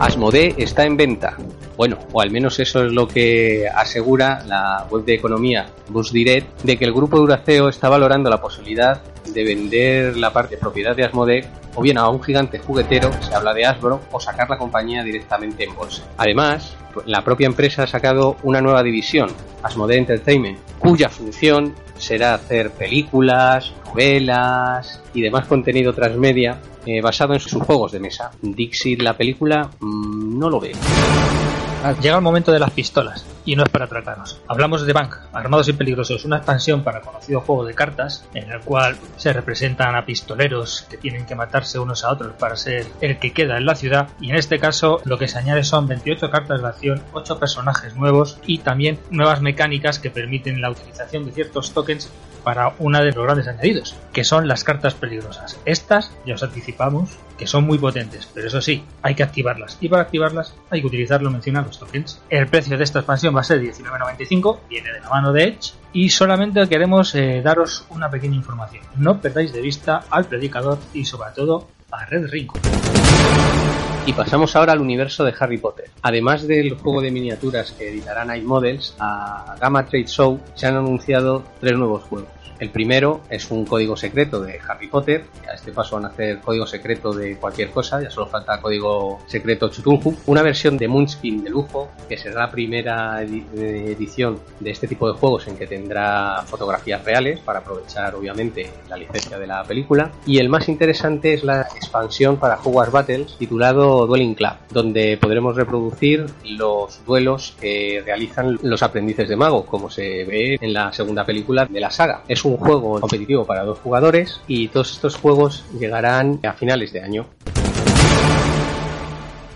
[0.00, 1.36] Asmodee está en venta.
[1.76, 6.76] Bueno, o al menos eso es lo que asegura la web de economía BusDirect, de
[6.76, 11.44] que el grupo Duraceo está valorando la posibilidad de vender la parte propiedad de Asmodee
[11.74, 15.64] o bien a un gigante juguetero, se habla de Hasbro, o sacar la compañía directamente
[15.64, 16.02] en bolsa.
[16.16, 16.74] Además,
[17.04, 19.28] la propia empresa ha sacado una nueva división,
[19.62, 27.40] Asmodee Entertainment, cuya función será hacer películas, novelas y demás contenido transmedia eh, basado en
[27.40, 28.30] sus juegos de mesa.
[28.40, 30.76] Dixit, la película, mmm, no lo veo.
[31.94, 34.40] Llega el momento de las pistolas, y no es para atracarnos.
[34.48, 38.60] Hablamos de Bank, Armados y Peligrosos, una expansión para conocido juego de cartas, en el
[38.60, 43.18] cual se representan a pistoleros que tienen que matarse unos a otros para ser el
[43.18, 46.28] que queda en la ciudad, y en este caso lo que se añade son 28
[46.30, 51.32] cartas de acción, 8 personajes nuevos y también nuevas mecánicas que permiten la utilización de
[51.32, 52.10] ciertos tokens
[52.46, 55.58] para una de los grandes añadidos, que son las cartas peligrosas.
[55.64, 59.78] Estas, ya os anticipamos, que son muy potentes, pero eso sí, hay que activarlas.
[59.80, 62.22] Y para activarlas hay que utilizar lo mencionado, los tokens.
[62.30, 65.72] El precio de esta expansión va a ser 19.95, viene de la mano de Edge,
[65.92, 68.84] y solamente queremos eh, daros una pequeña información.
[68.94, 72.52] No perdáis de vista al predicador y sobre todo a Red Ring.
[74.06, 75.90] Y pasamos ahora al universo de Harry Potter.
[76.02, 80.76] Además del juego de miniaturas que editará Night Models, a Gamma Trade Show se han
[80.76, 82.28] anunciado tres nuevos juegos.
[82.58, 85.24] El primero es un código secreto de Harry Potter.
[85.50, 89.18] A este paso van a hacer código secreto de cualquier cosa, ya solo falta código
[89.26, 90.16] secreto Chutulhu.
[90.26, 95.18] Una versión de Moonskin de lujo, que será la primera edición de este tipo de
[95.18, 100.10] juegos en que tendrá fotografías reales para aprovechar obviamente la licencia de la película.
[100.24, 105.54] Y el más interesante es la expansión para Hogwarts Battles titulado Dueling Club, donde podremos
[105.54, 111.24] reproducir los duelos que realizan los aprendices de mago, como se ve en la segunda
[111.24, 112.24] película de la saga.
[112.26, 117.00] Es un juego competitivo para dos jugadores y todos estos juegos llegarán a finales de
[117.00, 117.26] año.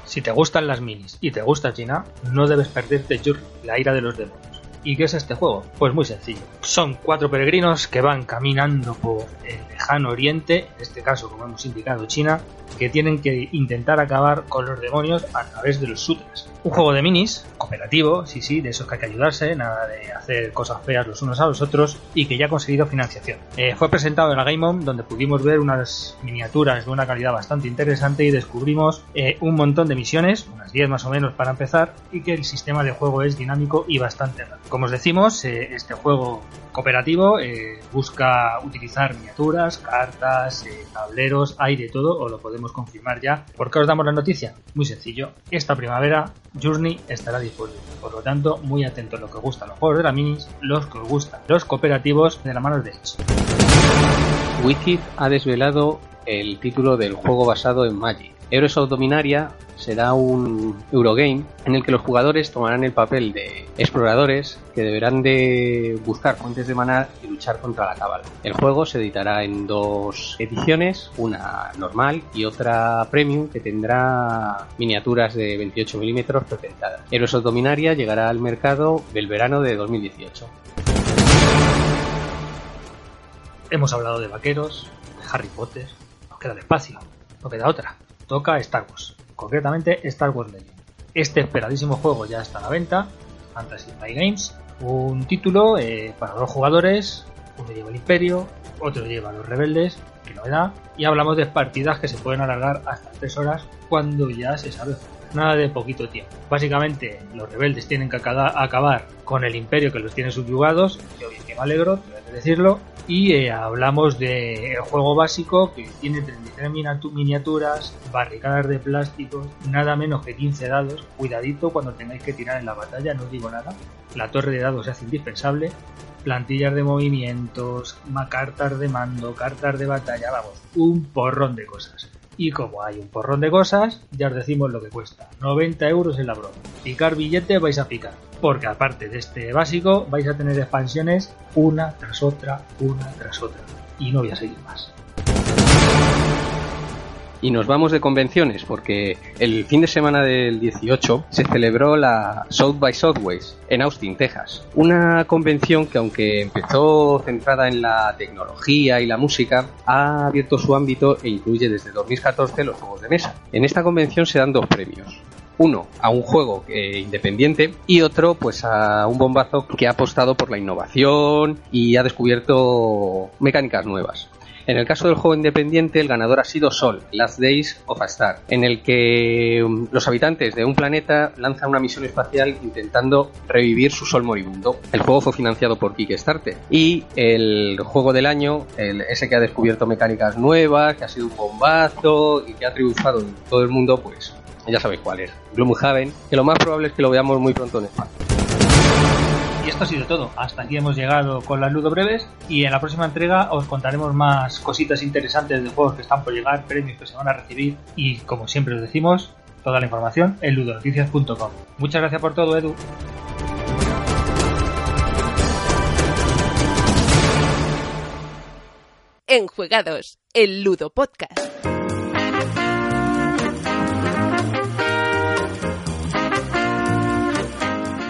[0.04, 3.92] Si te gustan las minis y te gusta China, no debes perderte Journey, la ira
[3.92, 4.49] de los demonios.
[4.82, 5.64] ¿Y qué es este juego?
[5.78, 6.40] Pues muy sencillo.
[6.62, 11.64] Son cuatro peregrinos que van caminando por el lejano oriente, en este caso como hemos
[11.66, 12.40] indicado China,
[12.78, 16.48] que tienen que intentar acabar con los demonios a través de los sutras.
[16.62, 20.12] Un juego de minis, cooperativo, sí, sí, de esos que hay que ayudarse, nada de
[20.12, 23.38] hacer cosas feas los unos a los otros y que ya ha conseguido financiación.
[23.56, 27.32] Eh, fue presentado en la Game On donde pudimos ver unas miniaturas de una calidad
[27.32, 31.50] bastante interesante y descubrimos eh, un montón de misiones, unas 10 más o menos para
[31.50, 34.69] empezar, y que el sistema de juego es dinámico y bastante rápido.
[34.70, 41.74] Como os decimos, eh, este juego cooperativo eh, busca utilizar miniaturas, cartas, eh, tableros, hay
[41.74, 43.44] de todo, o lo podemos confirmar ya.
[43.56, 44.54] ¿Por qué os damos la noticia?
[44.74, 47.80] Muy sencillo, esta primavera Journey estará disponible.
[48.00, 50.48] Por lo tanto, muy atentos a lo que os gustan los juegos de la minis,
[50.60, 53.16] los que os gustan los cooperativos de la mano de Edge.
[54.62, 58.39] Wizard ha desvelado el título del juego basado en Magic.
[58.50, 63.68] Heroes of Dominaria será un Eurogame en el que los jugadores tomarán el papel de
[63.78, 68.24] exploradores que deberán de buscar fuentes de maná y luchar contra la cábala.
[68.42, 75.34] El juego se editará en dos ediciones, una normal y otra premium que tendrá miniaturas
[75.34, 77.02] de 28 milímetros presentadas.
[77.10, 80.46] Heroes of Dominaria llegará al mercado del verano de 2018.
[83.70, 85.86] Hemos hablado de vaqueros, de Harry Potter,
[86.28, 86.98] nos queda despacio,
[87.40, 87.96] no queda otra.
[88.30, 90.70] Toca Star Wars, concretamente Star Wars Legend.
[91.14, 93.08] Este esperadísimo juego ya está a la venta,
[93.54, 97.26] Fantasy Flight Games, un título eh, para dos jugadores,
[97.58, 98.46] uno lleva el Imperio,
[98.78, 103.10] otro lleva los Rebeldes, que novedad, y hablamos de partidas que se pueden alargar hasta
[103.10, 104.94] 3 horas cuando ya se sabe
[105.34, 106.34] nada de poquito tiempo.
[106.48, 111.42] Básicamente, los rebeldes tienen que acabar con el imperio que los tiene subyugados, yo bien
[111.44, 116.70] que me alegro, tengo decirlo, y eh, hablamos del juego básico que tiene 33
[117.12, 121.04] miniaturas, barricadas de plástico, nada menos que 15 dados.
[121.16, 123.74] Cuidadito cuando tengáis que tirar en la batalla, no os digo nada.
[124.14, 125.72] La torre de dados se hace indispensable.
[126.22, 132.10] Plantillas de movimientos, cartas de mando, cartas de batalla, vamos, un porrón de cosas.
[132.42, 135.28] Y como hay un porrón de cosas, ya os decimos lo que cuesta.
[135.42, 136.54] 90 euros en la broma.
[136.82, 138.14] Picar billete vais a picar.
[138.40, 143.60] Porque aparte de este básico, vais a tener expansiones una tras otra, una tras otra.
[143.98, 144.90] Y no voy a seguir más.
[147.42, 152.46] Y nos vamos de convenciones porque el fin de semana del 18 se celebró la
[152.50, 154.64] South by Southways en Austin, Texas.
[154.74, 160.74] Una convención que aunque empezó centrada en la tecnología y la música, ha abierto su
[160.74, 163.34] ámbito e incluye desde 2014 los juegos de mesa.
[163.52, 165.20] En esta convención se dan dos premios
[165.60, 170.50] uno a un juego independiente y otro pues a un bombazo que ha apostado por
[170.50, 174.30] la innovación y ha descubierto mecánicas nuevas.
[174.70, 178.04] En el caso del juego independiente, el ganador ha sido Sol, Last Days of a
[178.04, 183.32] Star, en el que um, los habitantes de un planeta lanzan una misión espacial intentando
[183.48, 184.76] revivir su sol moribundo.
[184.92, 189.40] El juego fue financiado por Kickstarter y el juego del año, el, ese que ha
[189.40, 193.70] descubierto mecánicas nuevas, que ha sido un bombazo y que ha triunfado en todo el
[193.70, 194.32] mundo, pues
[194.68, 197.80] ya sabéis cuál es, Gloomhaven, que lo más probable es que lo veamos muy pronto
[197.80, 198.10] en España.
[199.64, 200.30] Y esto ha sido todo.
[200.36, 204.14] Hasta aquí hemos llegado con las Ludo Breves y en la próxima entrega os contaremos
[204.14, 207.76] más cositas interesantes de juegos que están por llegar, premios que se van a recibir
[207.94, 211.50] y como siempre os decimos, toda la información en ludonoticias.com.
[211.78, 212.74] Muchas gracias por todo, Edu.
[219.26, 221.79] En Juegados, el Ludo Podcast.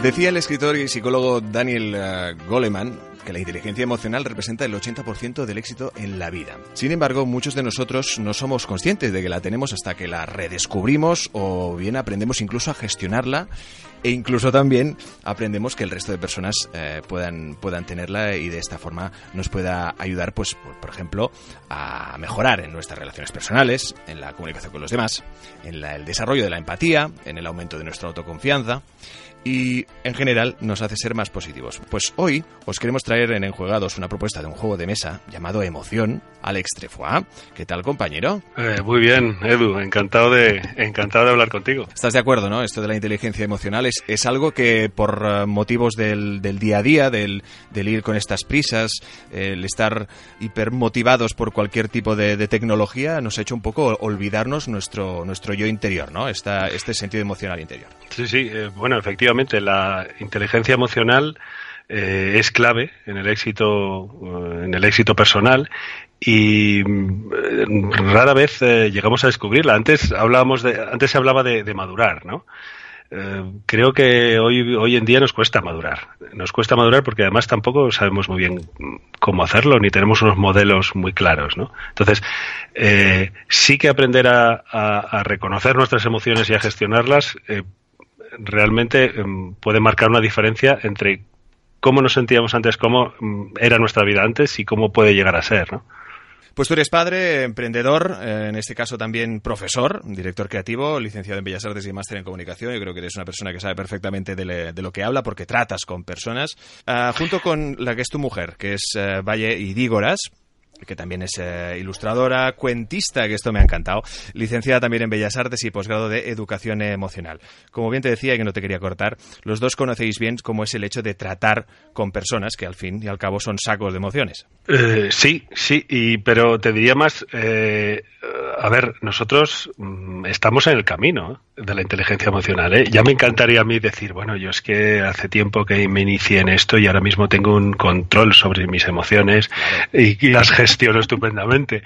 [0.03, 5.45] Decía el escritor y psicólogo Daniel eh, Goleman que la inteligencia emocional representa el 80%
[5.45, 6.57] del éxito en la vida.
[6.73, 10.25] Sin embargo, muchos de nosotros no somos conscientes de que la tenemos hasta que la
[10.25, 13.49] redescubrimos o bien aprendemos incluso a gestionarla
[14.03, 18.59] e incluso también aprendemos que el resto de personas eh, puedan, puedan tenerla y de
[18.59, 21.31] esta forma nos pueda ayudar, pues, por, ejemplo,
[21.69, 25.23] a mejorar en nuestras relaciones personales, en la comunicación con los demás,
[25.65, 28.83] en el desarrollo de la empatía, en el aumento de nuestra autoconfianza
[29.45, 31.81] y en general nos hace ser más positivos.
[31.91, 35.63] Pues hoy os queremos traer en Enjuegados una propuesta de un juego de mesa llamado
[35.63, 37.25] Emoción, Alex Trefois.
[37.55, 38.43] ¿Qué tal, compañero?
[38.57, 41.87] Eh, muy bien, Edu, encantado de, encantado de hablar contigo.
[41.93, 42.63] Estás de acuerdo, ¿no?
[42.63, 46.79] Esto de la inteligencia emocional es, es algo que por eh, motivos del, del, día
[46.79, 48.93] a día, del, del, ir con estas prisas,
[49.33, 50.09] el estar
[50.41, 55.55] hipermotivados por cualquier tipo de, de, tecnología, nos ha hecho un poco olvidarnos nuestro, nuestro
[55.55, 56.29] yo interior, ¿no?
[56.29, 57.89] Esta, este sentido emocional interior.
[58.11, 59.30] Sí, sí, eh, bueno, efectivamente
[59.61, 61.37] la inteligencia emocional
[61.93, 65.69] eh, es clave en el éxito eh, en el éxito personal
[66.21, 69.75] y mm, rara vez eh, llegamos a descubrirla.
[69.75, 72.47] Antes hablábamos de, antes se hablaba de, madurar, ¿no?
[73.67, 76.11] creo que hoy, hoy en día nos cuesta madurar.
[76.33, 78.61] Nos cuesta madurar porque además tampoco sabemos muy bien
[79.19, 81.73] cómo hacerlo, ni tenemos unos modelos muy claros, ¿no?
[81.89, 82.23] Entonces,
[83.49, 87.37] sí que aprender a, reconocer nuestras emociones y a gestionarlas
[88.39, 91.23] realmente em, puede marcar una diferencia entre
[91.81, 95.43] cómo nos sentíamos antes, cómo mm, era nuestra vida antes y cómo puede llegar a
[95.43, 95.85] ser, ¿no?
[96.55, 101.45] Pues tú eres padre, emprendedor, eh, en este caso también profesor, director creativo, licenciado en
[101.45, 102.75] Bellas Artes y máster en comunicación.
[102.75, 105.85] Yo creo que eres una persona que sabe perfectamente de, lo que habla porque tratas
[105.87, 106.57] con personas.
[106.87, 110.19] Ah, junto con la que es tu mujer, que es uh, Valle Idígoras,
[110.87, 114.03] que también es eh, ilustradora, cuentista, que esto me ha encantado,
[114.33, 117.41] licenciada también en Bellas Artes y posgrado de Educación Emocional.
[117.71, 120.65] Como bien te decía y que no te quería cortar, los dos conocéis bien cómo
[120.65, 123.93] es el hecho de tratar con personas que al fin y al cabo son sacos
[123.93, 124.47] de emociones.
[124.69, 128.03] Eh, sí, sí, y, pero te diría más, eh,
[128.61, 132.75] a ver, nosotros mm, estamos en el camino de la inteligencia emocional.
[132.75, 132.85] ¿eh?
[132.91, 136.41] Ya me encantaría a mí decir, bueno, yo es que hace tiempo que me inicié
[136.41, 139.51] en esto y ahora mismo tengo un control sobre mis emociones
[139.93, 141.83] y, las gestiono estupendamente.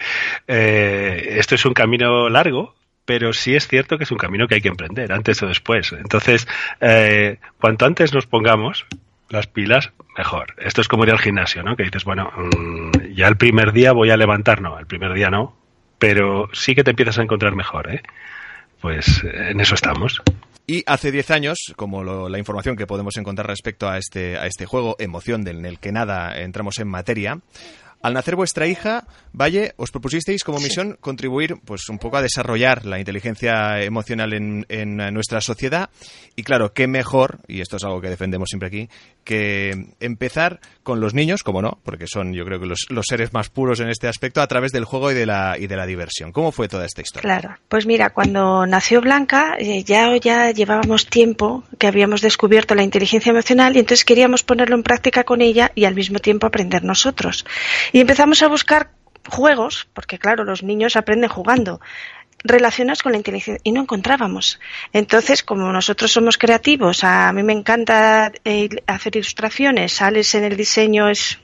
[0.49, 4.57] Eh, esto es un camino largo, pero sí es cierto que es un camino que
[4.57, 5.93] hay que emprender, antes o después.
[5.93, 6.49] Entonces,
[6.81, 8.85] eh, cuanto antes nos pongamos
[9.31, 10.55] las pilas, mejor.
[10.59, 11.77] Esto es como ir al gimnasio, ¿no?
[11.77, 15.31] Que dices, bueno, mm, ya el primer día voy a levantar, no, el primer día
[15.31, 15.57] no,
[16.07, 18.03] pero sí que te empiezas a encontrar mejor, ¿eh?
[18.79, 20.21] Pues en eso estamos.
[20.67, 24.67] Y hace 10 años, como la información que podemos encontrar respecto a este, a este
[24.67, 27.39] juego, Emoción, en el que nada entramos en materia,
[28.05, 32.85] al nacer vuestra hija, Valle, os propusisteis como misión contribuir pues un poco a desarrollar
[32.85, 35.89] la inteligencia emocional en, en, nuestra sociedad.
[36.37, 38.91] Y claro, qué mejor, y esto es algo que defendemos siempre aquí,
[39.25, 43.33] que empezar con los niños, como no, porque son yo creo que los, los, seres
[43.33, 45.87] más puros en este aspecto, a través del juego y de, la, y de la
[45.87, 46.31] diversión.
[46.33, 47.23] ¿Cómo fue toda esta historia?
[47.23, 52.83] Claro, pues mira, cuando nació Blanca eh, ya, ya llevábamos tiempo que habíamos descubierto la
[52.83, 56.85] inteligencia emocional y entonces queríamos ponerlo en práctica con ella y al mismo tiempo aprender
[56.85, 57.45] nosotros.
[57.93, 58.91] Y empezamos a buscar
[59.29, 61.81] juegos, porque claro, los niños aprenden jugando
[62.45, 64.61] relacionados con la inteligencia y no encontrábamos.
[64.93, 70.57] Entonces, como nosotros somos creativos, a mí me encanta eh, hacer ilustraciones, sales en el
[70.57, 71.39] diseño, es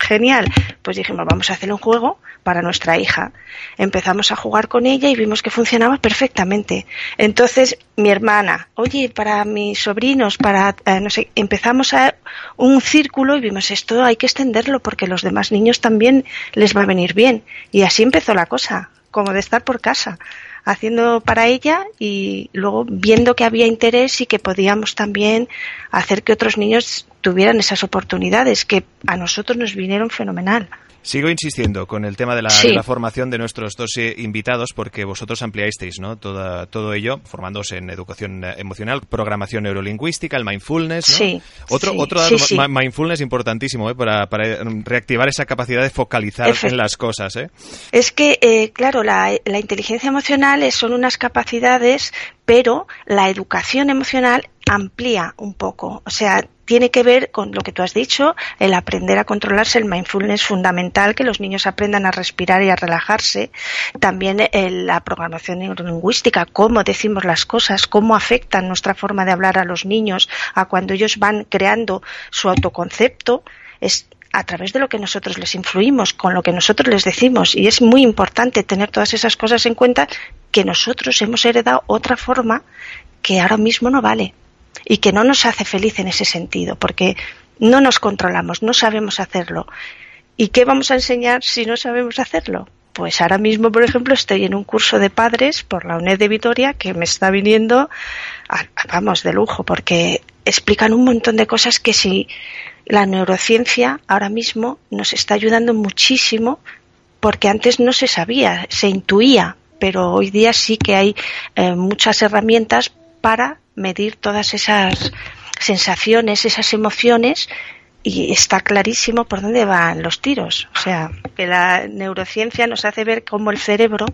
[0.00, 0.46] genial,
[0.82, 3.32] pues dijimos, vamos a hacer un juego para nuestra hija.
[3.76, 6.86] Empezamos a jugar con ella y vimos que funcionaba perfectamente.
[7.18, 12.14] Entonces, mi hermana, oye, para mis sobrinos, para, eh, no sé, empezamos a
[12.56, 16.82] un círculo y vimos esto hay que extenderlo porque los demás niños también les va
[16.82, 17.42] a venir bien.
[17.72, 20.18] Y así empezó la cosa, como de estar por casa
[20.66, 25.48] haciendo para ella y luego viendo que había interés y que podíamos también
[25.92, 30.68] hacer que otros niños tuvieran esas oportunidades que a nosotros nos vinieron fenomenal.
[31.06, 35.40] Sigo insistiendo con el tema de la, formación de nuestros dos eh, invitados porque vosotros
[35.40, 36.16] ampliasteis ¿no?
[36.16, 41.08] Toda, todo ello formándose en educación eh, emocional, programación neurolingüística, el mindfulness.
[41.08, 41.16] ¿no?
[41.16, 41.40] Sí,
[41.70, 42.22] otro, otro
[42.68, 43.94] mindfulness importantísimo ¿eh?
[43.94, 47.36] para, para, reactivar esa capacidad de focalizar en las cosas.
[47.36, 47.50] ¿eh?
[47.92, 52.12] Es que, claro, la, la inteligencia emocional son unas capacidades,
[52.44, 56.02] pero la educación emocional amplía un poco.
[56.04, 59.78] O sea, tiene que ver con lo que tú has dicho, el aprender a controlarse,
[59.78, 63.52] el mindfulness fundamental, que los niños aprendan a respirar y a relajarse.
[64.00, 69.64] También la programación neurolingüística, cómo decimos las cosas, cómo afectan nuestra forma de hablar a
[69.64, 73.44] los niños, a cuando ellos van creando su autoconcepto.
[73.80, 77.54] Es a través de lo que nosotros les influimos, con lo que nosotros les decimos.
[77.54, 80.08] Y es muy importante tener todas esas cosas en cuenta
[80.50, 82.62] que nosotros hemos heredado otra forma
[83.22, 84.34] que ahora mismo no vale
[84.88, 87.16] y que no nos hace feliz en ese sentido, porque
[87.58, 89.66] no nos controlamos, no sabemos hacerlo.
[90.36, 92.68] ¿Y qué vamos a enseñar si no sabemos hacerlo?
[92.92, 96.28] Pues ahora mismo, por ejemplo, estoy en un curso de padres por la UNED de
[96.28, 97.90] Vitoria que me está viniendo,
[98.90, 102.28] vamos, de lujo, porque explican un montón de cosas que si
[102.86, 106.60] la neurociencia ahora mismo nos está ayudando muchísimo
[107.18, 111.16] porque antes no se sabía, se intuía, pero hoy día sí que hay
[111.56, 115.12] eh, muchas herramientas para medir todas esas
[115.60, 117.48] sensaciones, esas emociones
[118.02, 120.68] y está clarísimo por dónde van los tiros.
[120.74, 124.06] O sea, que la neurociencia nos hace ver cómo el cerebro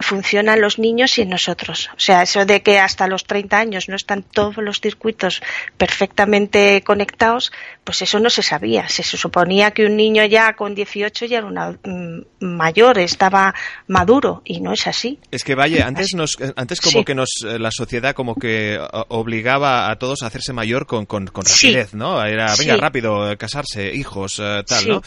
[0.00, 1.90] funciona en los niños y en nosotros.
[1.94, 5.42] O sea, eso de que hasta los 30 años no están todos los circuitos
[5.76, 7.52] perfectamente conectados,
[7.84, 8.88] pues eso no se sabía.
[8.88, 13.54] Se suponía que un niño ya con 18 ya era una, mm, mayor, estaba
[13.86, 15.18] maduro y no es así.
[15.30, 18.78] Es que vaya, antes nos, antes como que nos eh, la sociedad como que
[19.08, 22.24] obligaba a todos a hacerse mayor con, con, rapidez, ¿no?
[22.24, 25.02] Era venga rápido, casarse, hijos, eh, tal, ¿no?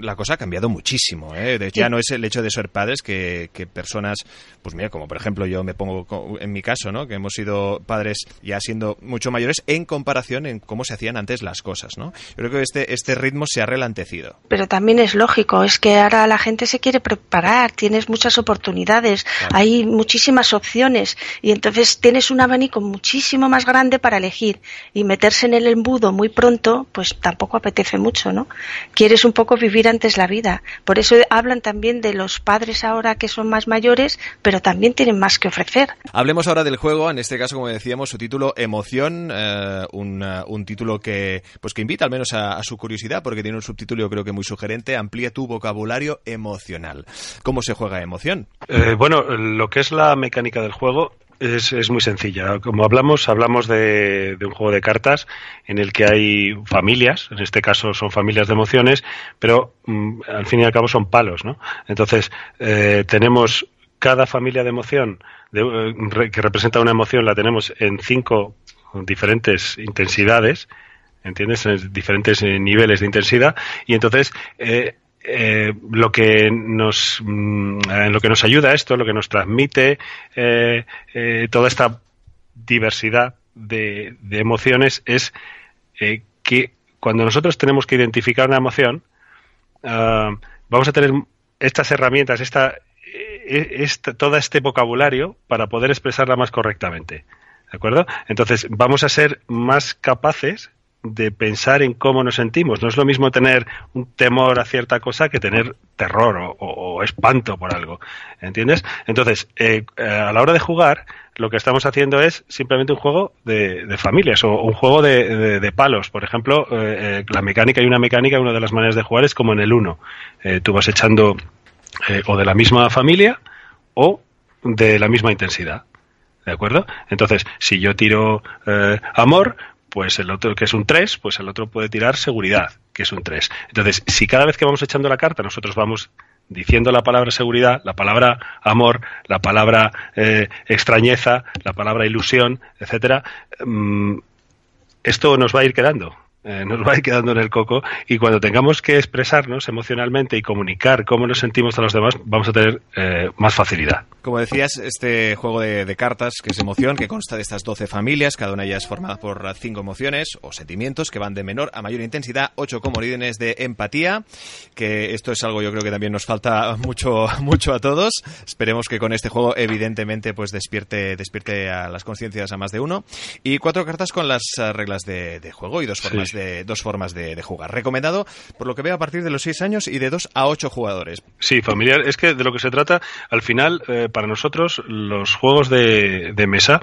[0.00, 1.58] La cosa ha cambiado muchísimo, ¿eh?
[1.72, 4.18] Ya no es el hecho de ser padres que, que personas
[4.62, 7.06] pues mira, como por ejemplo yo me pongo en mi caso, ¿no?
[7.06, 11.42] Que hemos sido padres ya siendo mucho mayores en comparación en cómo se hacían antes
[11.42, 12.12] las cosas, ¿no?
[12.30, 14.36] Yo creo que este, este ritmo se ha relantecido.
[14.48, 19.26] Pero también es lógico, es que ahora la gente se quiere preparar, tienes muchas oportunidades,
[19.52, 24.60] hay muchísimas opciones y entonces tienes un abanico muchísimo más grande para elegir
[24.92, 28.48] y meterse en el embudo muy pronto, pues tampoco apetece mucho, ¿no?
[28.92, 30.62] Quieres un poco vivir antes la vida.
[30.84, 35.18] Por eso hablan también de los padres ahora que son más mayores pero también tienen
[35.18, 35.88] más que ofrecer.
[36.12, 40.44] Hablemos ahora del juego, en este caso, como decíamos, su título Emoción, eh, un, uh,
[40.46, 43.62] un, título que, pues que invita al menos a, a, su curiosidad, porque tiene un
[43.62, 47.06] subtítulo creo que muy sugerente, amplía tu vocabulario emocional.
[47.42, 48.46] ¿Cómo se juega emoción?
[48.68, 52.58] Eh, bueno, lo que es la mecánica del juego es, es, muy sencilla.
[52.58, 55.26] Como hablamos, hablamos de, de, un juego de cartas
[55.66, 59.04] en el que hay familias, en este caso son familias de emociones,
[59.38, 61.58] pero mm, al fin y al cabo son palos, ¿no?
[61.86, 63.66] Entonces, eh, tenemos
[63.98, 65.18] cada familia de emoción
[65.52, 65.94] eh,
[66.30, 68.54] que representa una emoción la tenemos en cinco
[68.94, 70.68] diferentes intensidades,
[71.24, 71.66] ¿entiendes?
[71.66, 77.80] En diferentes eh, niveles de intensidad y entonces eh, eh, lo que nos mm,
[78.10, 79.98] lo que nos ayuda esto, lo que nos transmite
[80.34, 80.84] eh,
[81.50, 82.00] toda esta
[82.54, 85.32] diversidad de, de emociones es
[86.42, 89.02] que cuando nosotros tenemos que identificar una emoción
[89.82, 90.36] uh,
[90.68, 91.12] vamos a tener
[91.58, 92.76] estas herramientas, esta
[93.48, 97.24] es, todo este vocabulario para poder expresarla más correctamente.
[97.70, 98.06] ¿De acuerdo?
[98.28, 100.70] Entonces, vamos a ser más capaces
[101.02, 102.82] de pensar en cómo nos sentimos.
[102.82, 107.56] No es lo mismo tener un temor a cierta cosa que tener terror o, espanto
[107.56, 108.00] por algo.
[108.40, 108.84] ¿Entiendes?
[109.06, 113.32] Entonces, eh, a la hora de jugar, lo que estamos haciendo es simplemente un juego
[113.44, 116.10] de, familias o un juego de palos.
[116.10, 119.34] Por ejemplo, eh, la mecánica y una mecánica, una de las maneras de jugar es
[119.34, 119.98] como en el 1.
[120.42, 121.36] Eh, tú vas echando
[122.08, 123.40] eh, o de la misma familia
[123.94, 124.20] o
[124.62, 125.84] de la misma intensidad.
[126.44, 126.86] ¿De acuerdo?
[127.10, 129.56] Entonces, si yo tiro eh, amor,
[129.90, 133.12] pues el otro, que es un 3, pues el otro puede tirar seguridad, que es
[133.12, 133.50] un 3.
[133.68, 136.10] Entonces, si cada vez que vamos echando la carta nosotros vamos
[136.48, 143.22] diciendo la palabra seguridad, la palabra amor, la palabra eh, extrañeza, la palabra ilusión, etcétera,
[143.64, 144.18] mm,
[145.02, 146.16] esto nos va a ir quedando.
[146.48, 150.38] Eh, nos va a ir quedando en el coco y cuando tengamos que expresarnos emocionalmente
[150.38, 154.06] y comunicar cómo nos sentimos a los demás, vamos a tener eh, más facilidad.
[154.22, 158.36] Como decías, este juego de, cartas, que es emoción, que consta de estas 12 familias,
[158.36, 161.82] cada una de ellas formada por cinco emociones o sentimientos que van de menor a
[161.82, 164.24] mayor intensidad, ocho comodines de empatía,
[164.74, 168.22] que esto es algo yo creo que también nos falta mucho, mucho a todos.
[168.46, 172.80] Esperemos que con este juego evidentemente pues despierte, despierte a las conciencias a más de
[172.80, 173.04] uno.
[173.42, 177.14] Y cuatro cartas con las eh, reglas de, juego y dos formas de, dos formas
[177.14, 177.72] de, jugar.
[177.72, 178.26] Recomendado,
[178.58, 180.70] por lo que veo, a partir de los seis años y de dos a ocho
[180.70, 181.22] jugadores.
[181.38, 182.02] Sí, familiar.
[182.06, 186.34] Es que de lo que se trata, al final, eh, para nosotros, los juegos de,
[186.48, 186.80] mesa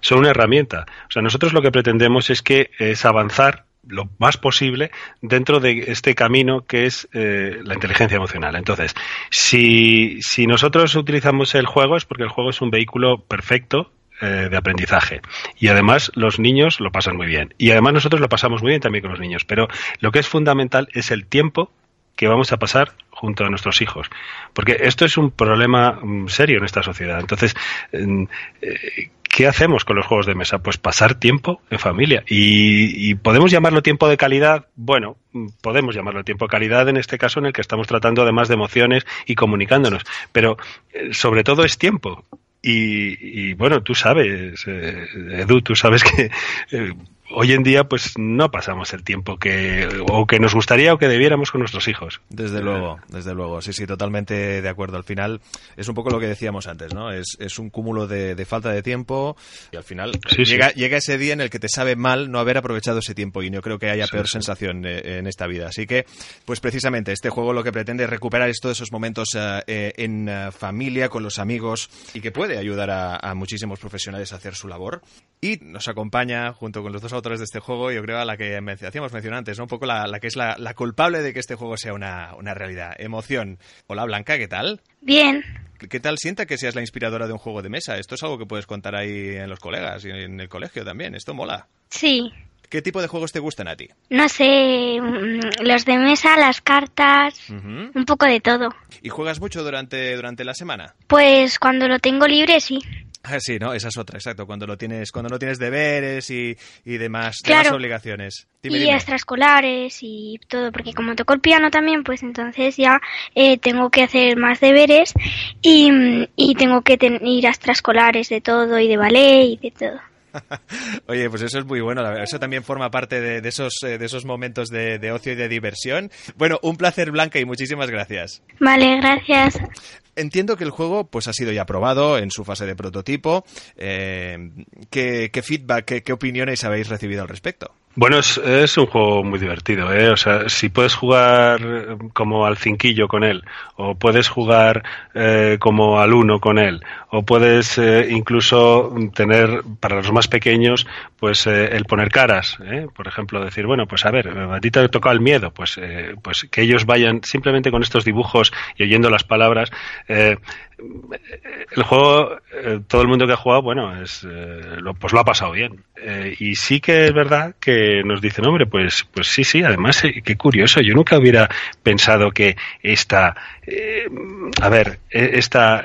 [0.00, 0.86] son una herramienta.
[1.08, 4.90] O sea, nosotros lo que pretendemos es que es avanzar lo más posible
[5.22, 8.54] dentro de este camino que es eh, la inteligencia emocional.
[8.54, 8.94] Entonces,
[9.30, 13.90] si, si nosotros utilizamos el juego es porque el juego es un vehículo perfecto
[14.20, 15.20] eh, de aprendizaje.
[15.58, 17.54] Y además los niños lo pasan muy bien.
[17.56, 19.44] Y además nosotros lo pasamos muy bien también con los niños.
[19.44, 19.68] Pero
[20.00, 21.70] lo que es fundamental es el tiempo
[22.16, 24.10] que vamos a pasar junto a nuestros hijos.
[24.52, 27.20] Porque esto es un problema mm, serio en esta sociedad.
[27.20, 27.54] Entonces,
[27.92, 28.26] eh,
[29.22, 30.58] ¿qué hacemos con los juegos de mesa?
[30.58, 32.24] Pues pasar tiempo en familia.
[32.26, 34.66] Y, y, podemos llamarlo tiempo de calidad.
[34.74, 38.22] Bueno, mm, podemos llamarlo tiempo de calidad en este caso en el que estamos tratando
[38.22, 40.02] además de emociones y comunicándonos.
[40.32, 40.56] Pero
[40.92, 42.24] eh, sobre todo es tiempo.
[42.70, 46.30] Y, bueno, tú sabes, eh, Edu, tú sabes que
[46.70, 46.92] eh,
[47.30, 51.08] hoy en día pues no pasamos el tiempo que o que nos gustaría o que
[51.08, 52.20] debiéramos con nuestros hijos.
[52.28, 54.96] Desde luego, desde luego, sí, sí, totalmente de acuerdo.
[54.96, 55.40] Al final
[55.76, 57.12] es un poco lo que decíamos antes, ¿no?
[57.12, 59.36] Es, es un cúmulo de, falta de tiempo
[59.72, 62.58] y al final llega, llega ese día en el que te sabe mal no haber
[62.58, 65.68] aprovechado ese tiempo y no creo que haya peor sensación eh, en esta vida.
[65.68, 66.06] Así que,
[66.44, 70.30] pues precisamente este juego lo que pretende es recuperar todos esos momentos eh, eh, en
[70.52, 74.68] familia, con los amigos y que puede ayudar a, a muchísimos profesionales a hacer su
[74.68, 75.02] labor.
[75.40, 78.36] Y nos acompaña junto con los dos autores de este juego, yo creo a la
[78.36, 79.64] que hacíamos mención antes, ¿no?
[79.64, 82.94] un poco la, que es la, culpable de que este juego sea una, realidad.
[82.98, 83.58] Emoción.
[83.86, 84.80] Hola Blanca, ¿qué tal?
[85.00, 85.44] Bien.
[85.78, 87.98] ¿Qué tal sienta que seas la inspiradora de un juego de mesa?
[87.98, 91.14] Esto es algo que puedes contar ahí en los colegas y en el colegio también.
[91.14, 91.68] Esto mola.
[91.90, 92.32] Sí.
[92.68, 93.88] ¿Qué tipo de juegos te gustan a ti?
[94.10, 98.68] No sé, mm, los de mesa, las cartas, un poco de todo.
[99.00, 100.94] ¿Y juegas mucho durante, durante la semana?
[101.06, 102.78] Pues cuando lo tengo libre, sí.
[103.30, 103.74] Ah, sí, ¿no?
[103.74, 104.46] Esa es otra, exacto.
[104.46, 107.36] Cuando lo tienes, cuando no tienes deberes y, y demás,
[107.72, 108.46] obligaciones.
[108.62, 113.00] y extraescolares y todo, porque como toco el piano también, pues entonces ya
[113.34, 115.12] eh, tengo que hacer más deberes
[115.60, 115.90] y,
[116.36, 120.00] y tengo que ir a extraescolares de todo y de ballet y de todo.
[121.06, 124.24] Oye, pues eso es muy bueno, eso también forma parte de, esos, eh, de esos
[124.24, 126.10] momentos de, de, ocio y de diversión.
[126.36, 128.42] Bueno, un placer Blanca y muchísimas gracias.
[128.60, 129.58] Vale, gracias.
[130.16, 133.44] Entiendo que el juego pues ha sido ya probado en su fase de prototipo.
[133.76, 134.50] Eh,
[134.90, 137.72] ¿qué, feedback, qué opiniones habéis recibido al respecto?
[137.94, 140.10] Bueno, es, es, un juego muy divertido, ¿eh?
[140.10, 143.42] O sea, si puedes jugar como al cinquillo con él,
[143.74, 144.84] o puedes jugar
[145.14, 146.80] eh, como al uno con él,
[147.10, 150.86] o puedes eh, incluso tener, para los más pequeños,
[151.18, 152.86] pues eh, el poner caras, ¿eh?
[152.94, 156.14] Por ejemplo, decir, bueno, pues a ver, a ti te toca el miedo, pues, eh,
[156.22, 159.72] pues que ellos vayan simplemente con estos dibujos y oyendo las palabras,
[160.06, 160.36] eh,
[160.78, 164.60] el juego, eh, todo el mundo que ha jugado, bueno, es, eh,
[164.98, 165.84] pues lo ha pasado bien.
[165.96, 170.02] Eh, y sí que es verdad que nos dicen, hombre, pues, pues sí, sí, además,
[170.24, 171.48] qué curioso, yo nunca hubiera
[171.82, 173.34] pensado que esta,
[174.60, 175.84] a ver, esta,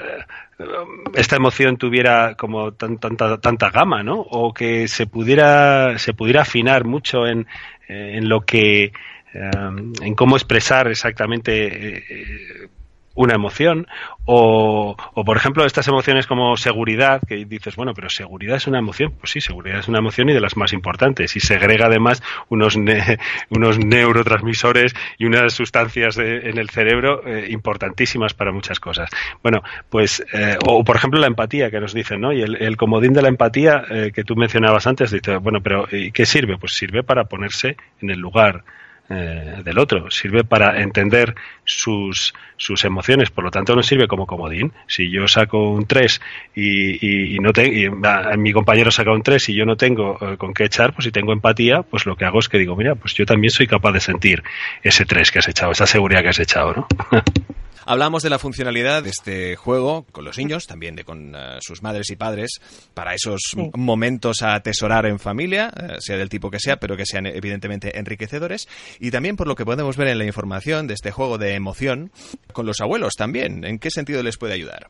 [1.15, 4.19] esta emoción tuviera como tanta, tanta gama, ¿no?
[4.19, 7.47] O que se pudiera, se pudiera afinar mucho en,
[7.87, 8.93] en lo que,
[9.33, 12.69] en cómo expresar exactamente
[13.15, 13.87] una emoción
[14.25, 18.79] o, o, por ejemplo estas emociones como seguridad que dices bueno pero seguridad es una
[18.79, 22.23] emoción pues sí seguridad es una emoción y de las más importantes y segrega además
[22.49, 22.75] unos
[23.49, 29.09] unos neurotransmisores y unas sustancias en el cerebro eh, importantísimas para muchas cosas.
[29.41, 32.77] Bueno pues eh, o por ejemplo la empatía que nos dicen no y el, el
[32.77, 36.57] comodín de la empatía eh, que tú mencionabas antes dice bueno pero ¿y qué sirve
[36.57, 38.63] pues sirve para ponerse en el lugar
[39.09, 41.35] eh, del otro, sirve para entender
[41.65, 44.71] sus, sus emociones, por lo tanto no sirve como comodín.
[44.87, 46.21] Si yo saco un 3
[46.55, 47.89] y, y, no te, y
[48.37, 51.11] mi compañero saca un 3 y yo no tengo eh, con qué echar, pues si
[51.11, 53.91] tengo empatía, pues lo que hago es que digo, mira, pues yo también soy capaz
[53.91, 54.43] de sentir
[54.81, 56.87] ese 3 que has echado, esa seguridad que has echado, ¿no?
[57.85, 61.81] Hablamos de la funcionalidad de este juego con los niños, también de con uh, sus
[61.83, 62.61] madres y padres,
[62.93, 63.71] para esos sí.
[63.75, 67.97] momentos a atesorar en familia, uh, sea del tipo que sea, pero que sean evidentemente
[67.97, 68.67] enriquecedores.
[68.99, 72.11] Y también por lo que podemos ver en la información de este juego de emoción,
[72.53, 73.65] con los abuelos también.
[73.65, 74.87] ¿En qué sentido les puede ayudar?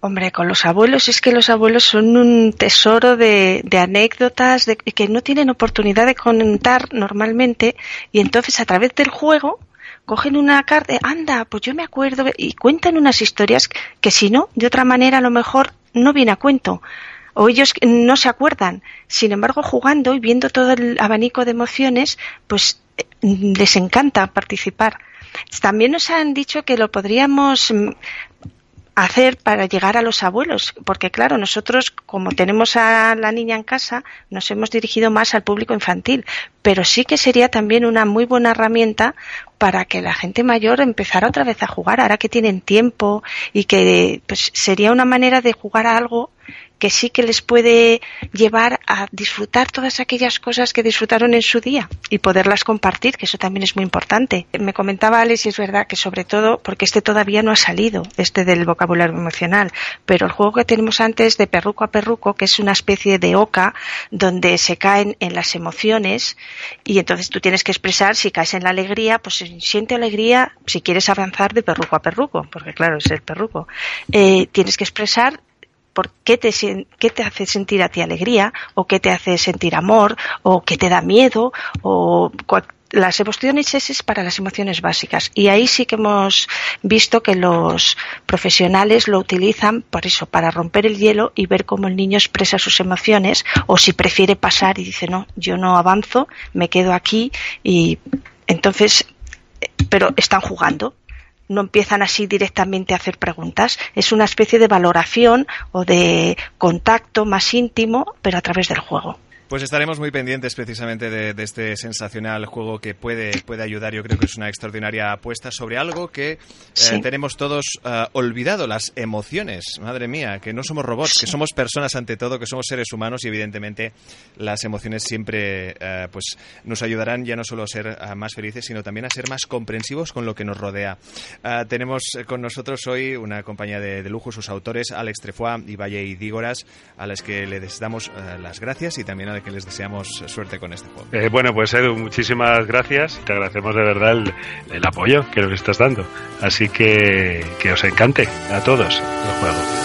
[0.00, 5.08] Hombre, con los abuelos es que los abuelos son un tesoro de, anécdotas de, que
[5.08, 7.76] no tienen oportunidad de contar normalmente
[8.10, 9.60] y entonces a través del juego
[10.04, 13.68] cogen una carta, anda, pues yo me acuerdo y cuentan unas historias
[14.00, 16.82] que si no, de otra manera a lo mejor no viene a cuento
[17.34, 18.82] o ellos no se acuerdan.
[19.06, 22.80] Sin embargo, jugando y viendo todo el abanico de emociones, pues
[23.20, 24.98] les encanta participar.
[25.60, 27.72] También nos han dicho que lo podríamos
[28.94, 33.62] hacer para llegar a los abuelos, porque claro, nosotros como tenemos a la niña en
[33.62, 36.26] casa, nos hemos dirigido más al público infantil,
[36.60, 39.14] pero sí que sería también una muy buena herramienta
[39.56, 43.22] para que la gente mayor empezara otra vez a jugar, ahora que tienen tiempo
[43.52, 46.30] y que pues sería una manera de jugar a algo
[46.82, 48.00] que sí que les puede
[48.32, 53.26] llevar a disfrutar todas aquellas cosas que disfrutaron en su día y poderlas compartir, que
[53.26, 54.48] eso también es muy importante.
[54.58, 58.02] Me comentaba Alex y es verdad que sobre todo, porque este todavía no ha salido,
[58.16, 59.70] este del vocabulario emocional,
[60.06, 63.36] pero el juego que tenemos antes de perruco a perruco, que es una especie de
[63.36, 63.76] oca
[64.10, 66.36] donde se caen en las emociones
[66.82, 70.80] y entonces tú tienes que expresar si caes en la alegría, pues siente alegría si
[70.80, 73.68] quieres avanzar de perruco a perruco, porque claro, es el perruco.
[74.10, 75.38] Eh, tienes que expresar
[75.92, 76.50] por qué te,
[76.98, 80.76] qué te hace sentir a ti alegría, o qué te hace sentir amor, o qué
[80.76, 82.32] te da miedo, o
[82.92, 85.30] las emociones es para las emociones básicas.
[85.34, 86.48] Y ahí sí que hemos
[86.82, 91.88] visto que los profesionales lo utilizan por eso, para romper el hielo y ver cómo
[91.88, 96.28] el niño expresa sus emociones, o si prefiere pasar y dice, no, yo no avanzo,
[96.52, 97.32] me quedo aquí
[97.62, 97.98] y
[98.46, 99.06] entonces,
[99.88, 100.94] pero están jugando,
[101.52, 103.78] no empiezan así directamente a hacer preguntas.
[103.94, 109.18] Es una especie de valoración o de contacto más íntimo, pero a través del juego.
[109.52, 113.92] Pues estaremos muy pendientes precisamente de, de, este sensacional juego que puede, puede ayudar.
[113.92, 116.38] Yo creo que es una extraordinaria apuesta sobre algo que eh,
[116.72, 116.98] sí.
[117.02, 119.78] tenemos todos uh, olvidado, las emociones.
[119.78, 123.26] Madre mía, que no somos robots, que somos personas ante todo, que somos seres humanos
[123.26, 123.92] y evidentemente
[124.38, 128.64] las emociones siempre uh, pues nos ayudarán ya no solo a ser uh, más felices,
[128.64, 130.96] sino también a ser más comprensivos con lo que nos rodea.
[131.68, 136.04] tenemos con nosotros hoy una compañía de, de, lujo, sus autores, Alex Trefoy y Valle
[136.04, 136.64] y Dígoras,
[136.96, 140.72] a las que les damos las gracias y también a que les deseamos suerte con
[140.72, 141.08] este juego.
[141.12, 143.20] Eh, bueno, pues Edu, muchísimas gracias.
[143.24, 144.34] Te agradecemos de verdad el,
[144.70, 146.04] el, apoyo que nos estás dando.
[146.40, 149.82] Así que que os encante a todos el juego.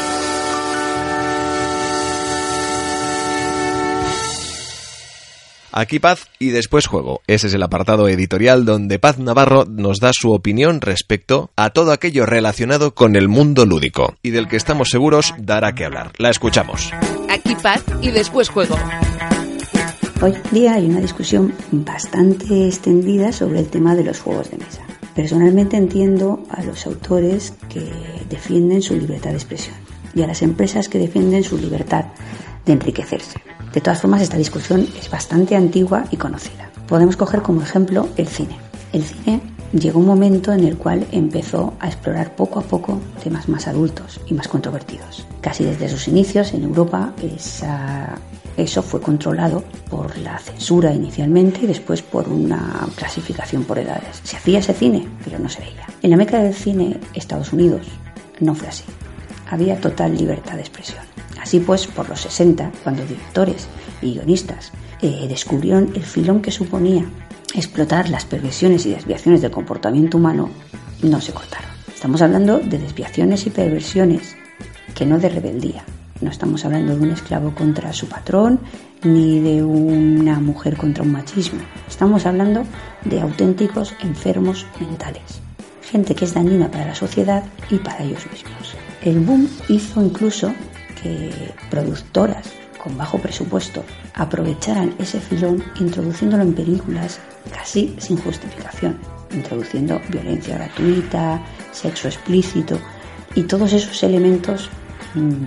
[5.77, 7.21] Aquí Paz y después juego.
[7.27, 11.91] Ese es el apartado editorial donde Paz Navarro nos da su opinión respecto a todo
[11.91, 16.13] aquello relacionado con el mundo lúdico y del que estamos seguros dará que hablar.
[16.17, 16.91] La escuchamos.
[17.29, 18.75] Aquí Paz y después juego.
[20.19, 24.81] Hoy día hay una discusión bastante extendida sobre el tema de los juegos de mesa.
[25.15, 27.91] Personalmente entiendo a los autores que
[28.27, 29.75] defienden su libertad de expresión
[30.15, 32.05] y a las empresas que defienden su libertad
[32.65, 33.39] de enriquecerse.
[33.71, 36.71] De todas formas, esta discusión es bastante antigua y conocida.
[36.87, 38.57] Podemos coger como ejemplo el cine.
[38.93, 39.39] El cine
[39.71, 44.19] llegó un momento en el cual empezó a explorar poco a poco temas más adultos
[44.25, 45.27] y más controvertidos.
[45.41, 48.17] Casi desde sus inicios en Europa esa,
[48.57, 54.19] eso fue controlado por la censura inicialmente y después por una clasificación por edades.
[54.23, 55.87] Se hacía ese cine, pero no se veía.
[56.01, 57.85] En la meca del cine, Estados Unidos,
[58.39, 58.83] no fue así.
[59.49, 61.03] Había total libertad de expresión.
[61.39, 63.67] Así pues, por los 60, cuando directores
[64.01, 67.05] y guionistas eh, descubrieron el filón que suponía
[67.53, 70.49] explotar las perversiones y desviaciones del comportamiento humano,
[71.03, 71.69] no se cortaron.
[71.93, 74.35] Estamos hablando de desviaciones y perversiones
[74.95, 75.85] que no de rebeldía.
[76.21, 78.59] No estamos hablando de un esclavo contra su patrón
[79.03, 81.59] ni de una mujer contra un machismo.
[81.87, 82.63] Estamos hablando
[83.05, 85.41] de auténticos enfermos mentales.
[85.83, 88.75] Gente que es dañina para la sociedad y para ellos mismos.
[89.03, 90.53] El boom hizo incluso
[91.01, 92.51] que productoras
[92.83, 93.83] con bajo presupuesto
[94.15, 97.19] aprovecharan ese filón introduciéndolo en películas
[97.53, 98.97] casi sin justificación,
[99.31, 101.41] introduciendo violencia gratuita,
[101.71, 102.79] sexo explícito
[103.35, 104.69] y todos esos elementos